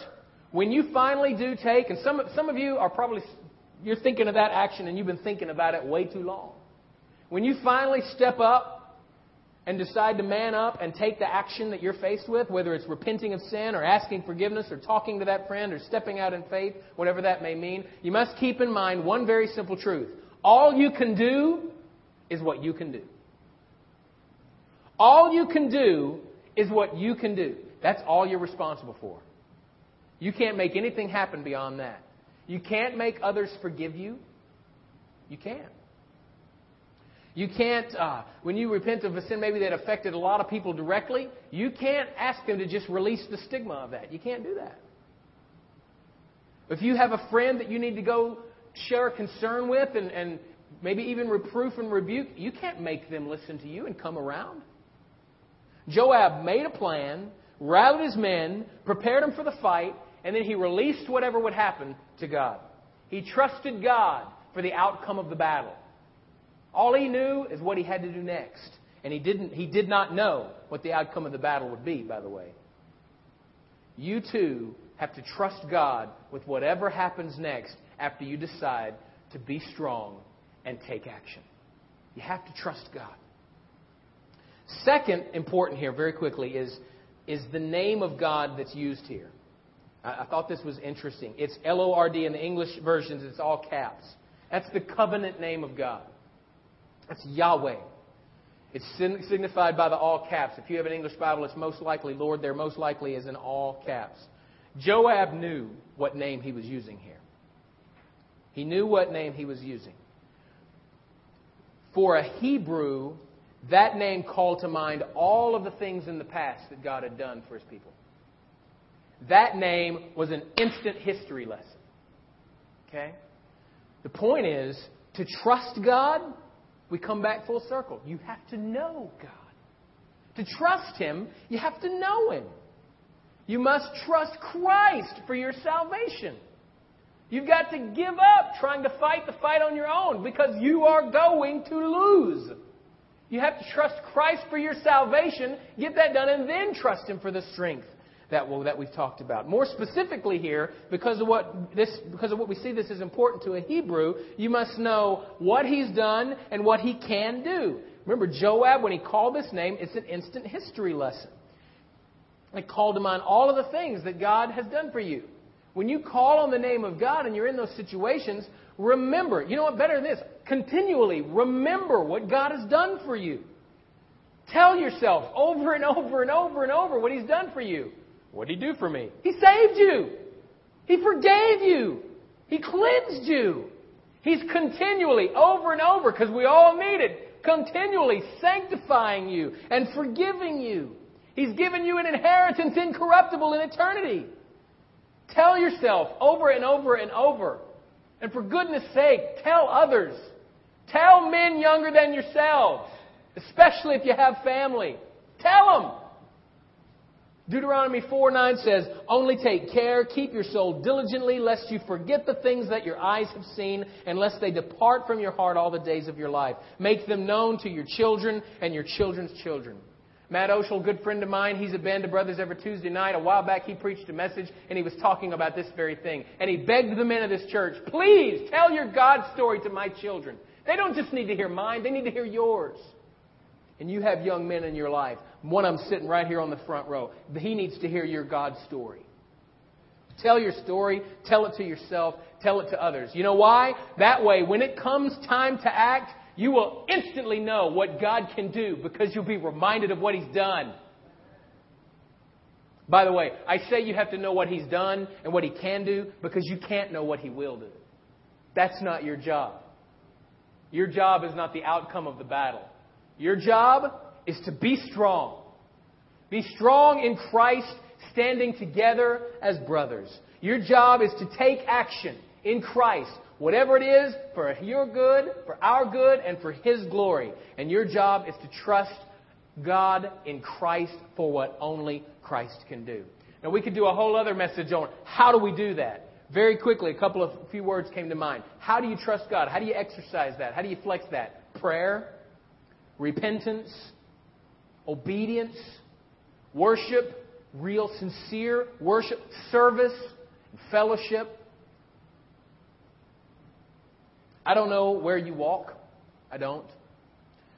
when 0.53 0.73
you 0.73 0.91
finally 0.95 1.35
do 1.35 1.55
take, 1.63 1.91
and 1.91 1.99
some, 2.03 2.23
some 2.35 2.49
of 2.49 2.57
you 2.57 2.79
are 2.79 2.89
probably, 2.89 3.21
you're 3.85 3.97
thinking 3.97 4.29
of 4.29 4.35
that 4.35 4.51
action 4.53 4.88
and 4.88 4.97
you've 4.97 5.07
been 5.07 5.19
thinking 5.19 5.51
about 5.51 5.75
it 5.75 5.85
way 5.85 6.05
too 6.05 6.21
long. 6.21 6.53
When 7.29 7.45
you 7.45 7.57
finally 7.62 8.01
step 8.14 8.41
up 8.41 8.79
and 9.67 9.79
decide 9.79 10.17
to 10.17 10.23
man 10.23 10.55
up 10.55 10.79
and 10.81 10.95
take 10.95 11.19
the 11.19 11.31
action 11.31 11.71
that 11.71 11.83
you're 11.83 11.93
faced 11.95 12.29
with, 12.29 12.49
whether 12.49 12.75
it's 12.75 12.87
repenting 12.87 13.35
of 13.35 13.41
sin 13.43 13.75
or 13.75 13.85
asking 13.85 14.23
forgiveness 14.23 14.67
or 14.71 14.79
talking 14.79 15.19
to 15.19 15.27
that 15.27 15.47
friend 15.47 15.73
or 15.73 15.79
stepping 15.79 16.19
out 16.19 16.33
in 16.33 16.43
faith, 16.45 16.75
whatever 16.97 17.21
that 17.21 17.43
may 17.43 17.55
mean, 17.55 17.85
you 18.03 18.11
must 18.11 18.37
keep 18.38 18.61
in 18.62 18.73
mind 18.73 19.05
one 19.05 19.27
very 19.27 19.47
simple 19.49 19.77
truth. 19.77 20.09
All 20.43 20.73
you 20.73 20.91
can 20.91 21.14
do 21.14 21.71
is 22.31 22.41
what 22.41 22.64
you 22.64 22.73
can 22.73 22.93
do. 22.93 23.03
All 24.99 25.33
you 25.33 25.47
can 25.47 25.71
do 25.71 26.21
is 26.57 26.71
what 26.71 26.97
you 26.97 27.14
can 27.14 27.35
do. 27.35 27.57
That's 27.83 28.01
all 28.07 28.27
you're 28.27 28.38
responsible 28.38 28.97
for. 29.01 29.21
You 30.19 30.33
can't 30.33 30.57
make 30.57 30.77
anything 30.77 31.09
happen 31.09 31.45
beyond 31.45 31.79
that. 31.81 32.03
You 32.49 32.59
can't 32.59 32.97
make 32.97 33.21
others 33.23 33.51
forgive 33.63 33.95
you. 33.95 34.19
You 35.29 35.37
can't. 35.37 35.71
You 37.35 37.47
can't, 37.47 37.95
uh, 37.95 38.23
when 38.43 38.57
you 38.57 38.73
repent 38.73 39.05
of 39.05 39.15
a 39.17 39.25
sin 39.29 39.39
maybe 39.39 39.61
that 39.61 39.73
affected 39.73 40.15
a 40.15 40.19
lot 40.19 40.41
of 40.41 40.51
people 40.51 40.73
directly, 40.73 41.29
you 41.53 41.71
can't 41.71 42.09
ask 42.19 42.45
them 42.47 42.59
to 42.59 42.67
just 42.67 42.89
release 42.89 43.25
the 43.31 43.37
stigma 43.47 43.75
of 43.75 43.93
that. 43.93 44.13
You 44.13 44.19
can't 44.19 44.43
do 44.43 44.57
that. 44.57 44.81
If 46.71 46.83
you 46.83 46.97
have 46.97 47.13
a 47.13 47.29
friend 47.31 47.61
that 47.61 47.71
you 47.71 47.79
need 47.79 47.95
to 47.95 48.03
go 48.03 48.39
share 48.89 49.11
concern 49.11 49.69
with 49.69 49.95
and, 49.95 50.11
and 50.11 50.39
maybe 50.83 51.03
even 51.03 51.29
reproof 51.29 51.75
and 51.79 51.93
rebuke, 51.93 52.29
you 52.37 52.51
can't 52.51 52.81
make 52.81 53.11
them 53.11 53.29
listen 53.29 53.59
to 53.59 53.69
you 53.69 53.87
and 53.87 53.97
come 53.97 54.19
around. 54.19 54.63
Joab 55.89 56.45
made 56.45 56.67
a 56.67 56.71
plan, 56.71 57.31
rallied 57.61 58.07
his 58.07 58.17
men, 58.17 58.67
prepared 58.85 59.23
them 59.23 59.33
for 59.35 59.45
the 59.45 59.55
fight, 59.63 59.95
and 60.29 60.37
then 60.37 60.45
he 60.45 60.55
released 60.55 61.09
whatever 61.09 61.38
would 61.38 61.55
happen 61.55 61.97
to 62.21 62.27
God. 62.29 62.61
He 63.09 63.23
trusted 63.23 63.83
God 63.83 64.27
for 64.53 64.61
the 64.61 64.75
outcome 64.75 65.19
of 65.19 65.31
the 65.31 65.35
battle. 65.35 65.73
All 66.75 66.93
he 66.93 67.09
knew 67.09 67.47
is 67.51 67.62
what 67.62 67.79
he 67.79 67.83
had 67.83 68.03
to 68.03 68.12
do 68.12 68.23
next. 68.23 68.69
And 69.03 69.11
he, 69.11 69.19
didn't, 69.21 69.55
he 69.55 69.64
did 69.64 69.88
not 69.88 70.14
know 70.14 70.51
what 70.69 70.83
the 70.83 70.93
outcome 70.93 71.25
of 71.25 71.33
the 71.33 71.38
battle 71.38 71.71
would 71.71 71.83
be, 71.83 72.03
by 72.03 72.21
the 72.21 72.29
way. 72.29 72.49
You 73.97 74.21
too 74.21 74.75
have 74.97 75.14
to 75.14 75.23
trust 75.23 75.67
God 75.71 76.11
with 76.31 76.47
whatever 76.47 76.91
happens 76.91 77.38
next 77.38 77.77
after 77.99 78.25
you 78.25 78.37
decide 78.37 78.97
to 79.33 79.38
be 79.38 79.62
strong 79.73 80.19
and 80.67 80.79
take 80.87 81.07
action. 81.07 81.41
You 82.14 82.21
have 82.21 82.45
to 82.45 82.53
trust 82.53 82.87
God. 82.93 83.14
Second, 84.85 85.25
important 85.33 85.81
here, 85.81 85.93
very 85.93 86.12
quickly, 86.12 86.51
is, 86.51 86.77
is 87.27 87.41
the 87.51 87.59
name 87.59 88.03
of 88.03 88.21
God 88.21 88.59
that's 88.59 88.75
used 88.75 89.07
here. 89.07 89.31
I, 90.05 90.23
I 90.23 90.27
thought 90.27 90.49
this 90.49 90.61
was 90.65 90.79
interesting. 90.79 91.35
It's 91.37 91.57
L 91.65 91.81
O 91.81 91.95
R 91.95 92.09
D 92.09 92.27
in 92.27 92.33
the 92.33 92.45
English 92.45 92.79
versions, 92.85 93.23
it's 93.23 93.41
all 93.41 93.65
caps. 93.69 94.05
That's 94.51 94.69
the 94.71 94.81
covenant 94.81 95.41
name 95.41 95.65
of 95.65 95.77
God. 95.77 96.03
That's 97.09 97.25
Yahweh. 97.27 97.77
It's 98.75 98.85
signified 99.29 99.77
by 99.77 99.89
the 99.89 99.97
all 99.97 100.27
caps. 100.29 100.59
If 100.59 100.69
you 100.69 100.77
have 100.77 100.87
an 100.87 100.93
English 100.93 101.15
Bible, 101.15 101.45
it's 101.45 101.57
most 101.57 101.81
likely, 101.81 102.13
Lord, 102.13 102.43
there 102.43 102.55
most 102.55 102.77
likely 102.77 103.15
is 103.15 103.27
in 103.27 103.35
all 103.35 103.83
caps. 103.87 104.19
Joab 104.79 105.33
knew 105.33 105.71
what 105.97 106.17
name 106.17 106.43
he 106.43 106.53
was 106.53 106.67
using 106.67 106.99
here. 106.99 107.17
He 108.53 108.65
knew 108.65 108.87
what 108.87 109.11
name 109.11 109.33
he 109.33 109.47
was 109.47 109.61
using. 109.61 109.95
For 111.95 112.17
a 112.17 112.23
Hebrew, 112.23 113.17
that 113.71 113.97
name 113.97 114.23
called 114.23 114.61
to 114.61 114.69
mind 114.69 115.03
all 115.15 115.57
of 115.57 115.65
the 115.65 115.71
things 115.73 116.07
in 116.07 116.19
the 116.19 116.25
past 116.25 116.69
that 116.69 116.83
God 116.83 117.03
had 117.03 117.17
done 117.17 117.43
for 117.49 117.55
his 117.55 117.65
people. 117.71 117.93
That 119.29 119.57
name 119.57 120.11
was 120.15 120.31
an 120.31 120.43
instant 120.57 120.97
history 120.99 121.45
lesson. 121.45 121.67
Okay? 122.89 123.15
The 124.03 124.09
point 124.09 124.47
is 124.47 124.79
to 125.15 125.25
trust 125.43 125.81
God 125.85 126.23
we 126.91 126.99
come 126.99 127.21
back 127.21 127.47
full 127.47 127.63
circle. 127.69 128.01
You 128.07 128.19
have 128.27 128.47
to 128.49 128.57
know 128.57 129.11
God. 129.21 129.31
To 130.37 130.45
trust 130.57 130.97
Him, 130.97 131.29
you 131.49 131.59
have 131.59 131.81
to 131.81 131.99
know 131.99 132.31
Him. 132.31 132.45
You 133.47 133.59
must 133.59 133.87
trust 134.07 134.39
Christ 134.41 135.21
for 135.27 135.35
your 135.35 135.53
salvation. 135.63 136.37
You've 137.31 137.47
got 137.47 137.71
to 137.71 137.79
give 137.95 138.15
up 138.15 138.53
trying 138.59 138.83
to 138.85 138.91
fight 138.99 139.27
the 139.27 139.35
fight 139.41 139.61
on 139.61 139.77
your 139.77 139.89
own 139.89 140.23
because 140.23 140.57
you 140.61 140.85
are 140.85 141.11
going 141.11 141.65
to 141.69 141.77
lose. 141.77 142.51
You 143.29 143.41
have 143.41 143.59
to 143.59 143.65
trust 143.75 143.97
Christ 144.15 144.45
for 144.49 144.57
your 144.57 144.75
salvation, 144.83 145.59
get 145.79 145.95
that 145.97 146.15
done, 146.15 146.31
and 146.31 146.49
then 146.49 146.73
trust 146.73 147.07
Him 147.07 147.21
for 147.21 147.31
the 147.31 147.43
strength 147.53 147.87
that, 148.31 148.47
will, 148.47 148.62
that 148.64 148.77
we've 148.77 148.93
talked 148.93 149.21
about. 149.21 149.49
More 149.49 149.67
specifically 149.67 150.38
here, 150.38 150.73
because 150.91 151.21
of, 151.21 151.27
what 151.27 151.75
this, 151.75 151.91
because 152.11 152.31
of 152.31 152.38
what 152.38 152.49
we 152.49 152.55
see 152.57 152.73
this 152.73 152.91
is 152.91 153.01
important 153.01 153.43
to 153.45 153.55
a 153.55 153.61
Hebrew, 153.61 154.14
you 154.37 154.51
must 154.51 154.79
know 154.79 155.25
what 155.38 155.64
he's 155.64 155.91
done 155.91 156.37
and 156.51 156.64
what 156.64 156.81
he 156.81 156.95
can 156.95 157.43
do. 157.43 157.81
Remember, 158.05 158.27
Joab, 158.27 158.83
when 158.83 158.93
he 158.93 158.99
called 158.99 159.35
this 159.35 159.53
name, 159.53 159.77
it's 159.81 159.95
an 159.95 160.05
instant 160.05 160.47
history 160.47 160.93
lesson. 160.93 161.31
It 162.55 162.69
called 162.69 162.97
to 162.97 163.01
mind 163.01 163.23
all 163.23 163.51
of 163.51 163.57
the 163.57 163.71
things 163.71 164.05
that 164.05 164.19
God 164.19 164.51
has 164.51 164.67
done 164.67 164.91
for 164.91 165.01
you. 165.01 165.25
When 165.75 165.88
you 165.88 166.01
call 166.01 166.38
on 166.38 166.51
the 166.51 166.59
name 166.59 166.85
of 166.85 166.99
God 166.99 167.27
and 167.27 167.37
you're 167.37 167.47
in 167.47 167.57
those 167.57 167.75
situations, 167.77 168.45
remember, 168.79 169.43
you 169.43 169.57
know 169.57 169.64
what, 169.64 169.79
better 169.79 169.95
than 169.97 170.05
this, 170.05 170.19
continually 170.47 171.21
remember 171.21 172.03
what 172.03 172.29
God 172.29 172.53
has 172.53 172.69
done 172.69 173.01
for 173.05 173.17
you. 173.17 173.41
Tell 174.53 174.77
yourself 174.77 175.31
over 175.37 175.75
and 175.75 175.85
over 175.85 176.23
and 176.23 176.31
over 176.31 176.62
and 176.62 176.73
over 176.73 176.99
what 176.99 177.12
He's 177.12 177.27
done 177.29 177.51
for 177.53 177.61
you. 177.61 177.93
What 178.33 178.49
did 178.49 178.61
He 178.61 178.67
do 178.67 178.75
for 178.79 178.88
me? 178.88 179.11
He 179.23 179.33
saved 179.33 179.77
you. 179.77 180.11
He 180.87 181.03
forgave 181.03 181.62
you. 181.62 182.01
He 182.49 182.59
cleansed 182.59 183.25
you. 183.25 183.64
He's 184.23 184.43
continually, 184.51 185.29
over 185.31 185.73
and 185.73 185.81
over, 185.81 186.11
because 186.11 186.31
we 186.31 186.45
all 186.45 186.77
need 186.77 187.01
it, 187.01 187.43
continually 187.45 188.23
sanctifying 188.41 189.29
you 189.29 189.55
and 189.71 189.88
forgiving 189.95 190.61
you. 190.61 190.97
He's 191.35 191.55
given 191.57 191.85
you 191.85 191.99
an 191.99 192.07
inheritance 192.07 192.75
incorruptible 192.77 193.55
in 193.55 193.61
eternity. 193.61 194.27
Tell 195.35 195.57
yourself 195.57 196.09
over 196.21 196.51
and 196.51 196.64
over 196.64 196.97
and 196.97 197.11
over. 197.11 197.59
And 198.21 198.33
for 198.33 198.43
goodness 198.43 198.83
sake, 198.93 199.21
tell 199.45 199.69
others. 199.69 200.19
Tell 200.91 201.31
men 201.31 201.61
younger 201.61 201.91
than 201.93 202.12
yourselves, 202.12 202.91
especially 203.37 203.95
if 203.95 204.05
you 204.05 204.14
have 204.17 204.38
family. 204.43 204.97
Tell 205.41 205.81
them. 205.81 205.93
Deuteronomy 207.49 208.03
4 208.11 208.31
9 208.31 208.57
says, 208.59 208.87
Only 209.09 209.37
take 209.37 209.73
care, 209.73 210.05
keep 210.05 210.35
your 210.35 210.43
soul 210.43 210.83
diligently, 210.83 211.39
lest 211.39 211.71
you 211.71 211.81
forget 211.87 212.27
the 212.27 212.35
things 212.35 212.69
that 212.69 212.85
your 212.85 212.99
eyes 212.99 213.27
have 213.35 213.45
seen, 213.57 213.87
and 214.07 214.19
lest 214.19 214.41
they 214.41 214.51
depart 214.51 215.07
from 215.07 215.19
your 215.19 215.33
heart 215.33 215.57
all 215.57 215.71
the 215.71 215.79
days 215.79 216.09
of 216.09 216.19
your 216.19 216.29
life. 216.29 216.57
Make 216.79 217.07
them 217.07 217.27
known 217.27 217.59
to 217.61 217.71
your 217.71 217.85
children 217.87 218.43
and 218.61 218.75
your 218.75 218.85
children's 218.85 219.33
children. 219.43 219.79
Matt 220.31 220.51
Oshel, 220.51 220.85
good 220.85 221.01
friend 221.01 221.23
of 221.23 221.31
mine, 221.31 221.57
he's 221.57 221.73
at 221.73 221.83
Band 221.83 222.05
of 222.05 222.11
Brothers 222.11 222.39
every 222.39 222.57
Tuesday 222.57 222.91
night. 222.91 223.15
A 223.15 223.19
while 223.19 223.43
back, 223.43 223.65
he 223.65 223.73
preached 223.73 224.11
a 224.11 224.13
message 224.13 224.51
and 224.69 224.77
he 224.77 224.83
was 224.83 224.93
talking 225.01 225.33
about 225.33 225.57
this 225.57 225.67
very 225.75 225.97
thing. 225.97 226.25
And 226.39 226.51
he 226.51 226.59
begged 226.59 226.99
the 226.99 227.05
men 227.05 227.23
of 227.23 227.31
this 227.31 227.51
church, 227.51 227.77
please 227.87 228.47
tell 228.51 228.71
your 228.71 228.93
God 228.93 229.25
story 229.33 229.59
to 229.61 229.71
my 229.71 229.89
children. 229.89 230.37
They 230.67 230.77
don't 230.77 230.95
just 230.95 231.15
need 231.15 231.29
to 231.29 231.35
hear 231.35 231.49
mine, 231.49 231.83
they 231.83 231.91
need 231.91 232.05
to 232.05 232.11
hear 232.11 232.27
yours. 232.27 232.77
And 233.81 233.91
you 233.91 234.01
have 234.01 234.23
young 234.23 234.49
men 234.49 234.64
in 234.64 234.75
your 234.75 234.91
life. 234.91 235.19
One 235.43 235.64
of 235.64 235.77
them 235.77 235.87
sitting 235.88 236.09
right 236.09 236.27
here 236.27 236.41
on 236.41 236.51
the 236.51 236.59
front 236.67 236.88
row. 236.88 237.12
He 237.37 237.55
needs 237.55 237.79
to 237.79 237.88
hear 237.88 238.05
your 238.05 238.25
God 238.25 238.57
story. 238.67 239.03
Tell 240.23 240.38
your 240.38 240.53
story, 240.64 241.03
tell 241.27 241.47
it 241.47 241.57
to 241.59 241.64
yourself, 241.64 242.17
tell 242.43 242.61
it 242.61 242.71
to 242.71 242.83
others. 242.83 243.11
You 243.14 243.23
know 243.23 243.35
why? 243.35 243.73
That 243.99 244.25
way, 244.25 244.43
when 244.43 244.62
it 244.62 244.77
comes 244.77 245.12
time 245.29 245.59
to 245.59 245.69
act, 245.73 246.11
you 246.35 246.51
will 246.51 246.87
instantly 246.88 247.38
know 247.38 247.69
what 247.69 248.01
God 248.01 248.29
can 248.35 248.51
do 248.51 248.77
because 248.83 249.14
you'll 249.14 249.25
be 249.25 249.37
reminded 249.37 249.91
of 249.91 250.01
what 250.01 250.14
He's 250.14 250.35
done. 250.35 250.73
By 252.88 253.05
the 253.05 253.12
way, 253.12 253.33
I 253.47 253.59
say 253.71 253.83
you 253.83 253.95
have 253.95 254.11
to 254.11 254.19
know 254.19 254.33
what 254.33 254.49
He's 254.49 254.67
done 254.67 255.07
and 255.23 255.33
what 255.33 255.45
He 255.45 255.51
can 255.51 255.85
do 255.85 256.07
because 256.23 256.45
you 256.47 256.57
can't 256.57 256.93
know 256.93 257.05
what 257.05 257.21
He 257.21 257.31
will 257.31 257.57
do. 257.57 257.69
That's 258.55 258.81
not 258.83 259.05
your 259.05 259.17
job. 259.17 259.55
Your 260.71 260.87
job 260.87 261.23
is 261.23 261.35
not 261.35 261.53
the 261.53 261.64
outcome 261.64 262.07
of 262.07 262.19
the 262.19 262.25
battle. 262.25 262.62
Your 263.19 263.37
job 263.37 263.93
is 264.27 264.39
to 264.45 264.53
be 264.53 264.77
strong. 264.91 265.43
Be 266.31 266.43
strong 266.55 267.01
in 267.01 267.17
Christ, 267.31 267.75
standing 268.13 268.57
together 268.59 269.23
as 269.43 269.59
brothers. 269.59 270.09
Your 270.41 270.61
job 270.61 271.03
is 271.03 271.11
to 271.19 271.29
take 271.37 271.61
action 271.67 272.17
in 272.45 272.63
Christ 272.63 273.11
Whatever 273.39 273.77
it 273.77 273.85
is, 273.85 274.15
for 274.35 274.53
your 274.61 274.85
good, 274.87 275.33
for 275.47 275.63
our 275.63 275.87
good, 275.87 276.19
and 276.21 276.39
for 276.41 276.53
His 276.53 276.85
glory. 276.87 277.33
And 277.57 277.71
your 277.71 277.85
job 277.85 278.29
is 278.29 278.35
to 278.43 278.49
trust 278.65 278.95
God 279.65 280.11
in 280.27 280.41
Christ 280.41 280.97
for 281.17 281.31
what 281.31 281.57
only 281.61 282.05
Christ 282.23 282.65
can 282.69 282.85
do. 282.85 283.05
Now, 283.43 283.51
we 283.51 283.63
could 283.63 283.75
do 283.75 283.87
a 283.87 283.95
whole 283.95 284.17
other 284.17 284.35
message 284.35 284.73
on 284.73 284.89
how 285.05 285.31
do 285.31 285.39
we 285.39 285.55
do 285.55 285.75
that. 285.75 286.07
Very 286.35 286.57
quickly, 286.57 286.91
a 286.91 286.99
couple 286.99 287.23
of 287.23 287.31
few 287.51 287.63
words 287.63 287.89
came 287.95 288.09
to 288.09 288.17
mind. 288.17 288.43
How 288.59 288.81
do 288.81 288.89
you 288.89 288.97
trust 288.97 289.31
God? 289.31 289.49
How 289.49 289.61
do 289.61 289.65
you 289.65 289.75
exercise 289.75 290.35
that? 290.39 290.53
How 290.53 290.61
do 290.61 290.69
you 290.69 290.77
flex 290.83 291.05
that? 291.13 291.55
Prayer, 291.55 292.09
repentance, 292.99 293.73
obedience, 294.87 295.57
worship, 296.55 297.27
real 297.55 297.91
sincere 297.99 298.67
worship, 298.81 299.19
service, 299.51 299.93
fellowship, 300.71 301.39
I 304.49 304.55
don't 304.55 304.71
know 304.71 304.93
where 304.93 305.19
you 305.19 305.35
walk. 305.35 305.75
I 306.33 306.39
don't. 306.39 306.65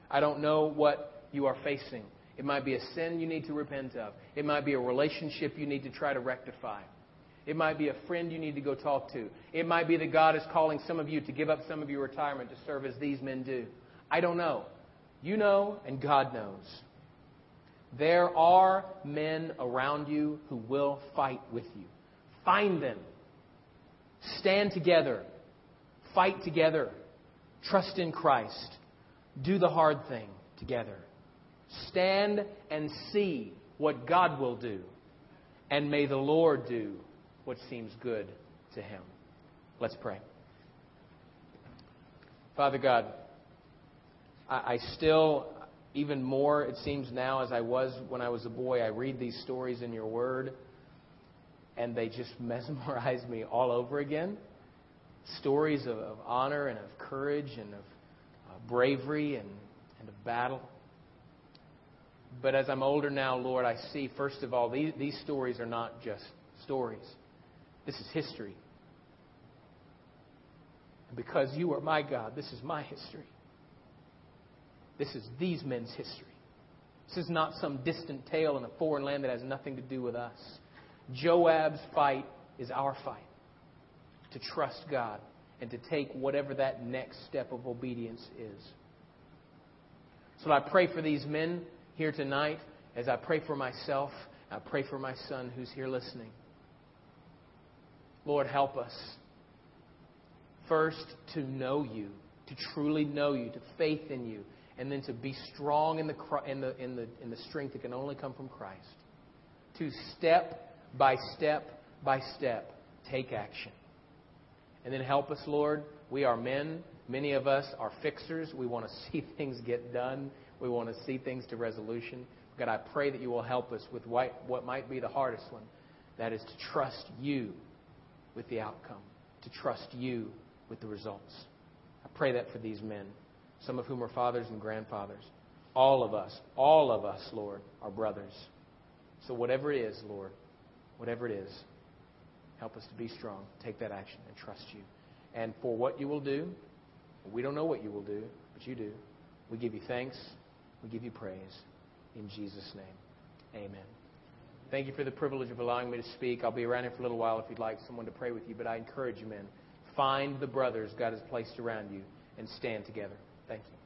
I 0.09 0.19
don't 0.19 0.41
know 0.41 0.65
what 0.65 1.23
you 1.31 1.45
are 1.45 1.55
facing. 1.63 2.03
It 2.37 2.43
might 2.43 2.65
be 2.65 2.75
a 2.75 2.81
sin 2.93 3.21
you 3.21 3.27
need 3.27 3.45
to 3.45 3.53
repent 3.53 3.95
of. 3.95 4.11
It 4.35 4.43
might 4.43 4.65
be 4.65 4.73
a 4.73 4.79
relationship 4.79 5.53
you 5.57 5.65
need 5.65 5.83
to 5.83 5.89
try 5.89 6.13
to 6.13 6.19
rectify. 6.19 6.81
It 7.45 7.55
might 7.55 7.77
be 7.77 7.87
a 7.87 7.95
friend 8.07 8.29
you 8.29 8.37
need 8.37 8.55
to 8.55 8.61
go 8.61 8.75
talk 8.75 9.09
to. 9.13 9.29
It 9.53 9.65
might 9.65 9.87
be 9.87 9.95
that 9.97 10.11
God 10.11 10.35
is 10.35 10.41
calling 10.51 10.81
some 10.85 10.99
of 10.99 11.07
you 11.07 11.21
to 11.21 11.31
give 11.31 11.49
up 11.49 11.59
some 11.65 11.81
of 11.81 11.89
your 11.89 12.01
retirement 12.01 12.49
to 12.49 12.57
serve 12.65 12.85
as 12.85 12.93
these 12.99 13.21
men 13.21 13.43
do. 13.43 13.65
I 14.09 14.19
don't 14.19 14.35
know. 14.35 14.65
You 15.21 15.37
know, 15.37 15.79
and 15.85 16.01
God 16.01 16.33
knows. 16.33 16.65
There 17.97 18.35
are 18.35 18.85
men 19.03 19.51
around 19.59 20.07
you 20.07 20.39
who 20.49 20.55
will 20.55 20.99
fight 21.15 21.41
with 21.51 21.65
you. 21.75 21.85
Find 22.45 22.81
them. 22.81 22.97
Stand 24.39 24.71
together. 24.71 25.23
Fight 26.15 26.43
together. 26.43 26.89
Trust 27.63 27.99
in 27.99 28.11
Christ. 28.11 28.75
Do 29.41 29.59
the 29.59 29.69
hard 29.69 30.07
thing 30.07 30.29
together. 30.59 30.97
Stand 31.87 32.45
and 32.69 32.89
see 33.11 33.53
what 33.77 34.07
God 34.07 34.39
will 34.39 34.55
do. 34.55 34.79
And 35.69 35.89
may 35.89 36.05
the 36.05 36.17
Lord 36.17 36.67
do 36.67 36.95
what 37.45 37.57
seems 37.69 37.91
good 38.01 38.27
to 38.75 38.81
him. 38.81 39.01
Let's 39.79 39.95
pray. 40.01 40.19
Father 42.55 42.77
God, 42.77 43.05
I, 44.51 44.73
I 44.73 44.77
still, 44.95 45.47
even 45.95 46.21
more, 46.21 46.63
it 46.63 46.75
seems 46.83 47.11
now, 47.11 47.41
as 47.41 47.51
I 47.51 47.61
was 47.61 47.91
when 48.09 48.21
I 48.21 48.29
was 48.29 48.45
a 48.45 48.49
boy, 48.49 48.81
I 48.81 48.87
read 48.87 49.19
these 49.19 49.41
stories 49.41 49.81
in 49.81 49.91
your 49.91 50.05
word, 50.05 50.53
and 51.77 51.95
they 51.95 52.09
just 52.09 52.31
mesmerize 52.39 53.27
me 53.27 53.43
all 53.43 53.71
over 53.71 53.97
again 53.97 54.37
stories 55.39 55.85
of, 55.85 55.97
of 55.97 56.17
honor 56.25 56.67
and 56.67 56.79
of 56.79 56.97
courage 56.97 57.51
and 57.57 57.73
of 57.73 57.79
uh, 57.79 58.53
bravery 58.67 59.35
and, 59.35 59.49
and 59.99 60.09
of 60.09 60.23
battle. 60.25 60.61
But 62.41 62.55
as 62.55 62.69
I'm 62.69 62.81
older 62.81 63.09
now, 63.09 63.37
Lord, 63.37 63.65
I 63.65 63.75
see, 63.93 64.09
first 64.17 64.41
of 64.41 64.53
all, 64.53 64.69
these, 64.69 64.93
these 64.97 65.19
stories 65.23 65.59
are 65.59 65.65
not 65.65 66.01
just 66.01 66.23
stories. 66.63 67.05
This 67.85 67.95
is 67.95 68.07
history. 68.13 68.55
And 71.09 71.17
because 71.17 71.49
you 71.55 71.73
are 71.73 71.81
my 71.81 72.01
God, 72.01 72.35
this 72.35 72.51
is 72.51 72.63
my 72.63 72.83
history. 72.83 73.25
This 75.01 75.15
is 75.15 75.27
these 75.39 75.63
men's 75.63 75.89
history. 75.95 76.27
This 77.07 77.23
is 77.23 77.29
not 77.31 77.55
some 77.55 77.77
distant 77.83 78.23
tale 78.27 78.55
in 78.59 78.63
a 78.63 78.69
foreign 78.77 79.03
land 79.03 79.23
that 79.23 79.31
has 79.31 79.41
nothing 79.41 79.75
to 79.77 79.81
do 79.81 79.99
with 79.99 80.13
us. 80.13 80.37
Joab's 81.11 81.79
fight 81.95 82.27
is 82.59 82.69
our 82.69 82.95
fight 83.03 83.23
to 84.33 84.37
trust 84.53 84.83
God 84.91 85.19
and 85.59 85.71
to 85.71 85.79
take 85.89 86.13
whatever 86.13 86.53
that 86.53 86.85
next 86.85 87.25
step 87.25 87.51
of 87.51 87.65
obedience 87.65 88.21
is. 88.37 88.63
So 90.43 90.51
I 90.51 90.59
pray 90.59 90.85
for 90.85 91.01
these 91.01 91.25
men 91.25 91.63
here 91.95 92.11
tonight 92.11 92.59
as 92.95 93.07
I 93.07 93.15
pray 93.15 93.41
for 93.47 93.55
myself. 93.55 94.11
I 94.51 94.59
pray 94.59 94.83
for 94.87 94.99
my 94.99 95.15
son 95.27 95.51
who's 95.55 95.71
here 95.73 95.87
listening. 95.87 96.29
Lord, 98.23 98.45
help 98.45 98.77
us 98.77 98.93
first 100.69 101.07
to 101.33 101.41
know 101.41 101.83
you, 101.91 102.09
to 102.49 102.55
truly 102.75 103.03
know 103.03 103.33
you, 103.33 103.49
to 103.49 103.61
faith 103.79 104.11
in 104.11 104.27
you, 104.29 104.41
and 104.77 104.91
then 104.91 105.01
to 105.03 105.13
be 105.13 105.35
strong 105.53 105.99
in 105.99 106.07
the, 106.07 106.15
in 106.47 106.61
the, 106.61 106.77
in 106.83 106.95
the, 106.95 107.07
in 107.21 107.29
the 107.29 107.37
strength 107.49 107.73
that 107.73 107.81
can 107.81 107.93
only 107.93 108.15
come 108.15 108.33
from 108.33 108.49
Christ. 108.49 108.87
To 109.79 109.89
step 110.17 110.75
by 110.97 111.15
step 111.35 111.81
by 112.03 112.19
step 112.37 112.73
take 113.09 113.31
action. 113.31 113.71
And 114.83 114.93
then 114.93 115.01
help 115.01 115.31
us, 115.31 115.39
Lord. 115.45 115.83
We 116.09 116.23
are 116.23 116.35
men. 116.35 116.83
Many 117.07 117.33
of 117.33 117.47
us 117.47 117.65
are 117.79 117.91
fixers. 118.01 118.53
We 118.53 118.65
want 118.65 118.87
to 118.87 118.91
see 119.11 119.23
things 119.37 119.59
get 119.65 119.93
done. 119.93 120.31
We 120.59 120.69
want 120.69 120.89
to 120.89 121.03
see 121.05 121.17
things 121.17 121.45
to 121.49 121.55
resolution. 121.55 122.25
God, 122.57 122.67
I 122.67 122.77
pray 122.77 123.09
that 123.09 123.21
you 123.21 123.29
will 123.29 123.41
help 123.41 123.71
us 123.71 123.81
with 123.91 124.05
what 124.05 124.65
might 124.65 124.89
be 124.89 124.99
the 124.99 125.07
hardest 125.07 125.45
one. 125.51 125.63
That 126.17 126.33
is 126.33 126.41
to 126.41 126.71
trust 126.71 127.05
you 127.19 127.53
with 128.35 128.47
the 128.49 128.61
outcome. 128.61 129.01
to 129.43 129.49
trust 129.49 129.87
you 129.93 130.27
with 130.69 130.79
the 130.81 130.87
results. 130.87 131.33
I 132.05 132.09
pray 132.15 132.31
that 132.33 132.51
for 132.51 132.59
these 132.59 132.79
men, 132.81 133.07
some 133.65 133.79
of 133.79 133.85
whom 133.85 134.03
are 134.03 134.09
fathers 134.09 134.47
and 134.49 134.59
grandfathers. 134.59 135.23
All 135.75 136.03
of 136.03 136.13
us, 136.13 136.35
all 136.55 136.91
of 136.91 137.05
us, 137.05 137.21
Lord, 137.31 137.61
are 137.81 137.91
brothers. 137.91 138.33
So 139.27 139.33
whatever 139.33 139.71
it 139.71 139.79
is, 139.81 140.01
Lord, 140.07 140.31
whatever 140.97 141.27
it 141.27 141.33
is, 141.33 141.49
help 142.59 142.75
us 142.75 142.83
to 142.87 142.93
be 142.95 143.07
strong, 143.07 143.45
take 143.63 143.79
that 143.79 143.91
action, 143.91 144.19
and 144.27 144.35
trust 144.35 144.65
you. 144.73 144.81
And 145.33 145.53
for 145.61 145.77
what 145.77 145.99
you 145.99 146.07
will 146.07 146.19
do, 146.19 146.49
we 147.31 147.41
don't 147.41 147.55
know 147.55 147.65
what 147.65 147.83
you 147.83 147.91
will 147.91 148.01
do, 148.01 148.23
but 148.53 148.67
you 148.67 148.75
do. 148.75 148.91
We 149.49 149.57
give 149.57 149.73
you 149.73 149.81
thanks. 149.87 150.17
We 150.83 150.89
give 150.89 151.03
you 151.03 151.11
praise. 151.11 151.59
In 152.15 152.27
Jesus' 152.29 152.71
name, 152.75 153.63
amen. 153.63 153.85
Thank 154.69 154.87
you 154.87 154.93
for 154.93 155.03
the 155.03 155.11
privilege 155.11 155.51
of 155.51 155.59
allowing 155.59 155.89
me 155.89 155.97
to 155.97 156.09
speak. 156.13 156.43
I'll 156.43 156.51
be 156.51 156.63
around 156.63 156.83
here 156.83 156.91
for 156.91 156.99
a 156.99 157.03
little 157.03 157.17
while 157.17 157.39
if 157.39 157.45
you'd 157.49 157.59
like 157.59 157.77
someone 157.85 158.05
to 158.05 158.11
pray 158.11 158.31
with 158.31 158.43
you, 158.47 158.55
but 158.55 158.67
I 158.67 158.77
encourage 158.77 159.17
you, 159.19 159.27
men, 159.27 159.45
find 159.95 160.39
the 160.39 160.47
brothers 160.47 160.91
God 160.97 161.13
has 161.13 161.21
placed 161.29 161.59
around 161.59 161.93
you 161.93 162.01
and 162.37 162.47
stand 162.49 162.85
together. 162.85 163.15
Thank 163.51 163.63
you. 163.69 163.80